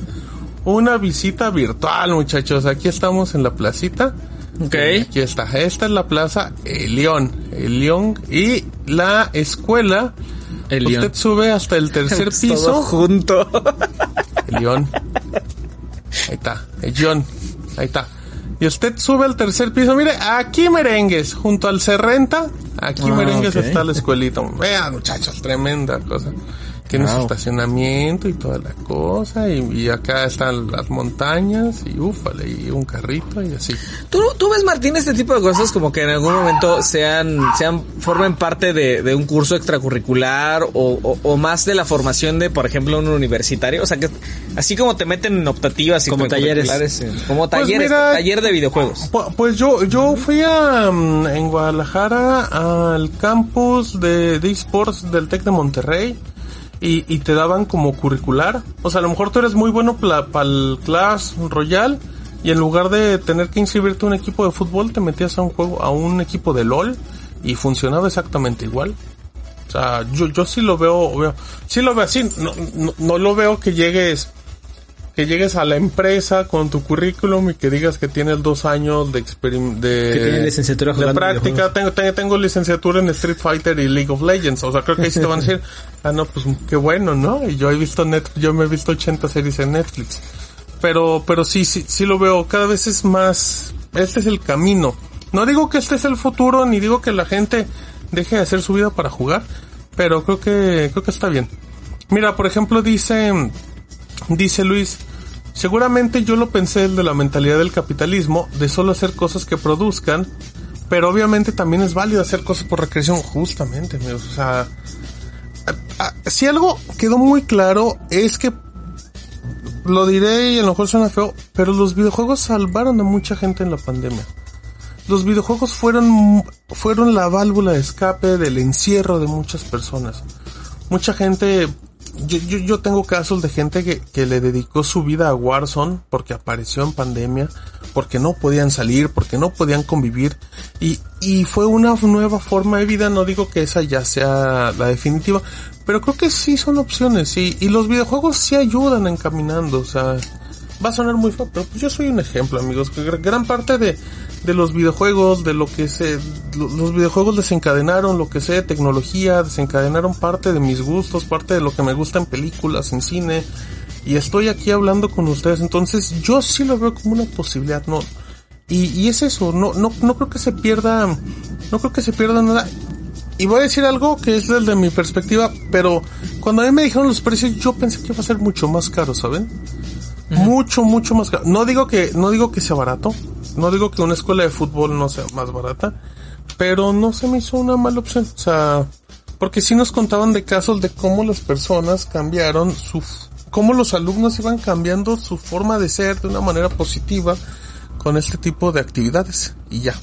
una 0.66 0.98
visita 0.98 1.50
virtual, 1.52 2.14
muchachos. 2.14 2.66
Aquí 2.66 2.88
estamos 2.88 3.36
en 3.36 3.44
la 3.44 3.54
placita. 3.54 4.16
Ok. 4.62 4.76
Aquí 5.02 5.20
está. 5.20 5.44
Esta 5.58 5.86
es 5.86 5.92
la 5.92 6.08
plaza 6.08 6.52
El 6.64 6.96
León. 6.96 7.32
El 7.52 7.80
León. 7.80 8.20
Y 8.30 8.64
la 8.86 9.30
escuela. 9.34 10.14
El 10.70 10.88
Usted 10.88 11.14
sube 11.14 11.52
hasta 11.52 11.76
el 11.78 11.92
tercer 11.92 12.30
Todo 12.32 12.42
piso. 12.42 12.74
junto. 12.84 13.50
El 14.48 14.56
León. 14.62 14.90
Ahí 15.34 16.34
está. 16.36 16.66
El 16.82 16.94
León. 16.94 17.26
Ahí 17.78 17.86
está. 17.86 18.08
Y 18.60 18.68
usted 18.68 18.98
sube 18.98 19.26
al 19.26 19.36
tercer 19.36 19.74
piso. 19.74 19.96
Mire, 19.96 20.12
aquí 20.16 20.70
merengues. 20.70 21.34
Junto 21.34 21.68
al 21.68 21.82
Cerrenta. 21.82 22.48
Aquí 22.82 23.04
Ah, 23.06 23.14
merengues 23.14 23.56
está 23.56 23.84
la 23.84 23.92
escuelita. 23.92 24.42
Vean, 24.58 24.94
muchachos. 24.94 25.42
Tremenda 25.42 26.00
cosa. 26.00 26.32
Tiene 26.88 27.08
su 27.08 27.22
estacionamiento 27.22 28.30
y 28.30 28.34
toda 28.34 28.60
la 28.60 28.72
cosa. 28.74 29.50
Y, 29.50 29.60
y 29.82 29.90
acá 29.90 30.26
están 30.26 30.72
las 30.72 30.90
montañas. 30.90 31.82
Y 31.86 32.00
ufale. 32.00 32.48
Y 32.48 32.70
un 32.70 32.86
carrito 32.86 33.42
y 33.42 33.54
así. 33.54 33.74
¿Tú, 34.10 34.22
tú 34.38 34.50
ves, 34.50 34.64
Martín, 34.64 34.96
este 34.96 35.14
tipo 35.14 35.34
de 35.34 35.42
cosas 35.42 35.72
como 35.72 35.92
que 35.92 36.04
en 36.04 36.10
algún 36.10 36.34
momento 36.34 36.82
sean, 36.84 37.40
sean, 37.58 37.84
formen 38.00 38.36
parte 38.36 38.72
de, 38.74 39.02
de 39.02 39.16
un 39.16 39.26
curso 39.26 39.56
extracurricular 39.56 40.64
o, 40.64 40.70
o, 41.02 41.18
o 41.24 41.38
más 41.38 41.66
de 41.66 41.76
la 41.76 41.86
formación 41.86 42.38
de, 42.40 42.50
por 42.50 42.66
ejemplo, 42.66 43.00
un 43.00 43.08
universitario? 43.08 43.82
O 43.84 43.86
sea, 43.88 43.98
que 43.98 44.10
así 44.56 44.76
como 44.76 44.96
te 44.96 45.06
meten 45.06 45.38
en 45.40 45.48
optativas 45.48 46.08
y 46.08 46.12
Como 46.12 46.28
talleres. 46.28 47.04
Como 47.28 47.50
talleres, 47.50 47.90
mira- 47.90 48.12
taller 48.14 48.42
de 48.42 48.52
videojuegos. 48.52 49.12
Pu- 49.12 49.34
Pues 49.36 49.58
yo, 49.58 49.84
yo 49.86 50.16
fui 50.16 50.42
a, 50.42 50.92
mm, 50.92 51.28
en 51.28 51.50
Guadalajara 51.50 52.46
al 52.94 53.10
campus 53.18 54.00
de, 54.00 54.40
de 54.40 54.52
esports 54.52 55.12
del 55.12 55.28
TEC 55.28 55.44
de 55.44 55.52
Monterrey 55.52 56.16
y, 56.86 57.04
y 57.08 57.20
te 57.20 57.34
daban 57.34 57.66
como 57.66 57.94
curricular. 57.94 58.62
O 58.84 58.92
sea, 58.92 59.00
a 59.00 59.02
lo 59.02 59.10
mejor 59.10 59.32
tú 59.32 59.40
eres 59.40 59.56
muy 59.56 59.72
bueno 59.72 59.98
para 59.98 60.46
el 60.46 60.78
Clash 60.86 61.34
Royale 61.50 61.98
y 62.44 62.52
en 62.52 62.60
lugar 62.60 62.90
de 62.90 63.18
tener 63.18 63.50
que 63.50 63.60
inscribirte 63.60 64.06
a 64.06 64.10
un 64.10 64.14
equipo 64.14 64.46
de 64.46 64.52
fútbol 64.52 64.94
te 64.94 65.02
metías 65.02 65.36
a 65.40 65.42
un 65.42 65.50
juego, 65.50 65.82
a 65.82 65.90
un 65.90 66.22
equipo 66.22 66.54
de 66.54 66.64
LOL 66.64 66.96
y 67.44 67.56
funcionaba 67.56 68.06
exactamente 68.06 68.66
igual. 68.66 68.94
O 69.68 69.72
sea, 69.72 70.06
yo, 70.14 70.28
yo 70.28 70.46
sí 70.46 70.62
lo 70.62 70.78
veo, 70.78 71.18
veo 71.18 71.34
sí 71.66 71.82
lo 71.82 71.96
veo 71.96 72.06
así. 72.06 72.24
No, 72.38 72.52
no, 72.76 72.94
no 73.00 73.18
lo 73.18 73.34
veo 73.34 73.60
que 73.60 73.74
llegues 73.74 74.30
que 75.16 75.26
llegues 75.26 75.56
a 75.56 75.64
la 75.64 75.78
empresa 75.78 76.48
con 76.48 76.70
tu 76.70 76.84
currículum 76.84 77.52
y 77.52 77.54
que 77.54 77.70
digas 77.70 77.98
que 77.98 78.10
tienes 78.10 78.44
dos 78.44 78.66
años 78.66 79.14
de 79.14 79.22
de, 79.22 80.12
Que 80.14 80.20
tienes 80.22 80.44
licenciatura 80.44 80.92
de 80.92 81.14
práctica. 81.14 81.72
Tengo, 81.72 81.94
tengo, 81.94 82.14
tengo 82.14 82.38
licenciatura 82.38 83.00
en 83.00 83.10
Street 83.10 83.38
Fighter 83.38 83.80
y 83.80 83.88
League 83.88 84.12
of 84.12 84.22
Legends. 84.22 84.64
O 84.64 84.74
sea, 84.74 84.82
creo 84.82 84.98
que 84.98 85.04
ahí 85.04 85.12
sí 85.12 85.22
te 85.22 85.26
van 85.26 85.40
a 85.40 85.42
decir, 85.42 85.62
ah, 86.04 86.12
no, 86.12 86.26
pues 86.26 86.46
qué 86.68 86.76
bueno, 86.76 87.16
¿no? 87.16 87.48
Y 87.48 87.56
yo 87.56 87.72
he 87.72 87.76
visto 87.78 88.04
net, 88.04 88.28
yo 88.36 88.54
me 88.54 88.66
he 88.66 88.68
visto 88.68 88.92
80 88.92 89.30
series 89.30 89.60
en 89.60 89.72
Netflix. 89.72 90.20
Pero, 90.82 91.24
pero 91.26 91.46
sí, 91.46 91.64
sí, 91.64 91.86
sí 91.88 92.06
lo 92.06 92.20
veo. 92.20 92.48
Cada 92.48 92.68
vez 92.68 92.86
es 92.88 93.06
más, 93.06 93.74
este 93.94 94.20
es 94.20 94.26
el 94.26 94.42
camino. 94.42 94.96
No 95.32 95.46
digo 95.46 95.70
que 95.70 95.78
este 95.78 95.96
es 95.96 96.04
el 96.04 96.18
futuro, 96.18 96.66
ni 96.66 96.82
digo 96.82 97.02
que 97.02 97.14
la 97.14 97.26
gente 97.26 97.66
deje 98.12 98.36
de 98.36 98.42
hacer 98.42 98.62
su 98.62 98.74
vida 98.74 98.90
para 98.90 99.10
jugar, 99.10 99.44
pero 99.96 100.26
creo 100.26 100.42
que, 100.42 100.90
creo 100.92 101.04
que 101.04 101.12
está 101.12 101.30
bien. 101.30 101.48
Mira, 102.10 102.36
por 102.36 102.48
ejemplo, 102.48 102.82
dice, 102.82 103.32
Dice 104.30 104.64
Luis, 104.64 104.98
seguramente 105.54 106.24
yo 106.24 106.36
lo 106.36 106.50
pensé 106.50 106.86
el 106.86 106.96
de 106.96 107.04
la 107.04 107.14
mentalidad 107.14 107.58
del 107.58 107.72
capitalismo, 107.72 108.48
de 108.60 108.70
solo 108.70 108.92
hacer 108.92 109.14
cosas 109.14 109.46
que 109.46 109.58
produzcan, 109.58 110.28
pero 110.90 111.10
obviamente 111.10 111.52
también 111.52 111.82
es 111.82 111.94
válido 111.94 112.22
hacer 112.22 112.44
cosas 112.44 112.68
por 112.68 112.80
recreación, 112.80 113.18
justamente, 113.18 113.98
amigos. 113.98 114.26
O 114.32 114.34
sea, 114.34 114.68
si 116.26 116.48
algo 116.48 116.80
quedó 116.98 117.18
muy 117.18 117.44
claro 117.44 117.98
es 118.10 118.38
que 118.38 118.54
lo 119.86 120.08
diré 120.08 120.54
y 120.54 120.60
a 120.60 120.64
lo 120.64 120.70
mejor 120.70 120.88
suena 120.88 121.10
feo, 121.10 121.34
pero 121.54 121.72
los 121.72 121.96
videojuegos 121.96 122.40
salvaron 122.40 123.00
a 123.00 123.04
mucha 123.04 123.36
gente 123.36 123.64
en 123.64 123.72
la 123.72 123.78
pandemia. 123.78 124.26
Los 125.08 125.24
videojuegos 125.24 125.74
fueron, 125.74 126.44
fueron 126.70 127.14
la 127.14 127.28
válvula 127.28 127.74
de 127.74 127.80
escape 127.80 128.38
del 128.38 128.58
encierro 128.58 129.20
de 129.20 129.28
muchas 129.28 129.64
personas. 129.64 130.24
Mucha 130.90 131.14
gente, 131.14 131.68
yo, 132.28 132.38
yo, 132.38 132.58
yo 132.60 132.80
tengo 132.80 133.04
casos 133.04 133.42
de 133.42 133.50
gente 133.50 133.84
que, 133.84 134.00
que 134.00 134.26
le 134.26 134.42
dedicó 134.42 134.84
su 134.84 135.04
vida 135.04 135.30
a 135.30 135.36
Warzone 135.36 136.00
porque 136.10 136.34
apareció 136.34 136.84
en 136.84 136.94
pandemia, 136.94 137.50
porque 137.94 138.20
no 138.20 138.34
podían 138.34 138.72
salir, 138.72 139.10
porque 139.10 139.38
no 139.38 139.52
podían 139.52 139.84
convivir. 139.84 140.38
Y, 140.80 141.00
y 141.22 141.46
fue 141.46 141.66
una 141.66 141.96
nueva 142.02 142.40
forma 142.40 142.80
de 142.80 142.86
vida, 142.86 143.10
no 143.10 143.26
digo 143.26 143.50
que 143.50 143.64
esa 143.64 143.82
ya 143.82 144.06
sea 144.06 144.72
la 144.78 144.88
definitiva, 144.88 145.42
pero 145.86 146.02
creo 146.02 146.16
que 146.16 146.30
sí 146.30 146.58
son 146.58 146.78
opciones. 146.78 147.36
Y, 147.38 147.58
y 147.60 147.70
los 147.70 147.88
videojuegos 147.88 148.38
sí 148.38 148.56
ayudan 148.56 149.08
encaminando, 149.08 149.80
o 149.80 149.86
sea, 149.86 150.18
va 150.84 150.90
a 150.90 150.94
sonar 150.94 151.16
muy 151.16 151.32
feo, 151.32 151.50
pero 151.54 151.66
pues 151.66 151.82
yo 151.82 151.90
soy 151.90 152.08
un 152.08 152.20
ejemplo, 152.20 152.60
amigos. 152.60 152.90
que 152.90 153.02
gr- 153.06 153.22
Gran 153.22 153.46
parte 153.46 153.78
de, 153.78 153.98
de 154.44 154.54
los 154.54 154.74
videojuegos, 154.74 155.44
de 155.44 155.54
lo 155.54 155.66
que 155.68 155.88
se, 155.88 156.20
lo- 156.58 156.70
los 156.70 156.94
videojuegos 156.94 157.36
desencadenaron, 157.38 158.18
lo 158.18 158.30
que 158.30 158.42
sé 158.42 158.62
tecnología, 158.62 159.44
desencadenaron 159.44 160.14
parte 160.16 160.54
de 160.54 160.60
mis 160.60 160.82
gustos, 160.82 161.26
parte 161.26 161.54
de 161.54 161.62
lo 161.62 161.72
que 161.76 161.84
me 161.84 161.94
gusta 161.94 162.20
en 162.20 162.26
películas, 162.26 162.94
en 162.94 163.02
cine. 163.02 163.44
Y 164.06 164.16
estoy 164.18 164.50
aquí 164.50 164.70
hablando 164.72 165.10
con 165.10 165.28
ustedes, 165.28 165.62
entonces 165.62 166.22
yo 166.22 166.42
sí 166.42 166.64
lo 166.64 166.78
veo 166.78 166.94
como 166.94 167.14
una 167.16 167.26
posibilidad, 167.26 167.86
no. 167.88 168.00
Y, 168.68 168.86
y 169.00 169.08
es 169.10 169.22
eso, 169.22 169.52
no, 169.52 169.74
no, 169.74 169.92
no 170.02 170.16
creo 170.16 170.30
que 170.30 170.40
se 170.40 170.52
pierda, 170.52 171.08
no 171.72 171.80
creo 171.80 171.92
que 171.94 172.02
se 172.02 172.14
pierda 172.14 172.42
nada. 172.42 172.68
Y 173.38 173.48
voy 173.48 173.60
a 173.60 173.64
decir 173.64 173.84
algo 173.84 174.16
que 174.18 174.38
es 174.38 174.48
desde 174.48 174.76
mi 174.76 174.90
perspectiva, 174.90 175.52
pero 175.72 176.02
cuando 176.40 176.62
a 176.62 176.66
mí 176.66 176.72
me 176.72 176.84
dijeron 176.84 177.08
los 177.08 177.20
precios, 177.20 177.56
yo 177.58 177.74
pensé 177.74 178.00
que 178.02 178.14
iba 178.14 178.20
a 178.20 178.24
ser 178.24 178.38
mucho 178.38 178.68
más 178.68 178.90
caro, 178.90 179.14
¿saben? 179.14 179.50
Mucho, 180.30 180.84
mucho 180.84 181.16
más. 181.16 181.32
No 181.46 181.66
digo 181.66 181.88
que, 181.88 182.12
no 182.16 182.32
digo 182.32 182.52
que 182.52 182.62
sea 182.62 182.76
barato. 182.76 183.14
No 183.58 183.72
digo 183.72 183.92
que 183.92 184.02
una 184.02 184.14
escuela 184.14 184.44
de 184.44 184.50
fútbol 184.50 184.98
no 184.98 185.10
sea 185.10 185.26
más 185.34 185.52
barata. 185.52 185.94
Pero 186.58 186.94
no 186.94 187.14
se 187.14 187.28
me 187.28 187.40
hizo 187.40 187.58
una 187.58 187.78
mala 187.78 188.00
opción. 188.00 188.26
O 188.34 188.38
sea, 188.38 188.86
porque 189.38 189.62
sí 189.62 189.76
nos 189.76 189.92
contaban 189.92 190.34
de 190.34 190.44
casos 190.44 190.82
de 190.82 190.90
cómo 190.90 191.24
las 191.24 191.42
personas 191.42 192.06
cambiaron 192.06 192.74
su, 192.74 193.04
cómo 193.50 193.74
los 193.74 193.94
alumnos 193.94 194.40
iban 194.40 194.58
cambiando 194.58 195.18
su 195.18 195.38
forma 195.38 195.78
de 195.78 195.90
ser 195.90 196.20
de 196.22 196.28
una 196.30 196.42
manera 196.42 196.70
positiva 196.70 197.36
con 197.98 198.18
este 198.18 198.38
tipo 198.38 198.72
de 198.72 198.80
actividades. 198.82 199.56
Y 199.70 199.82
ya. 199.82 199.96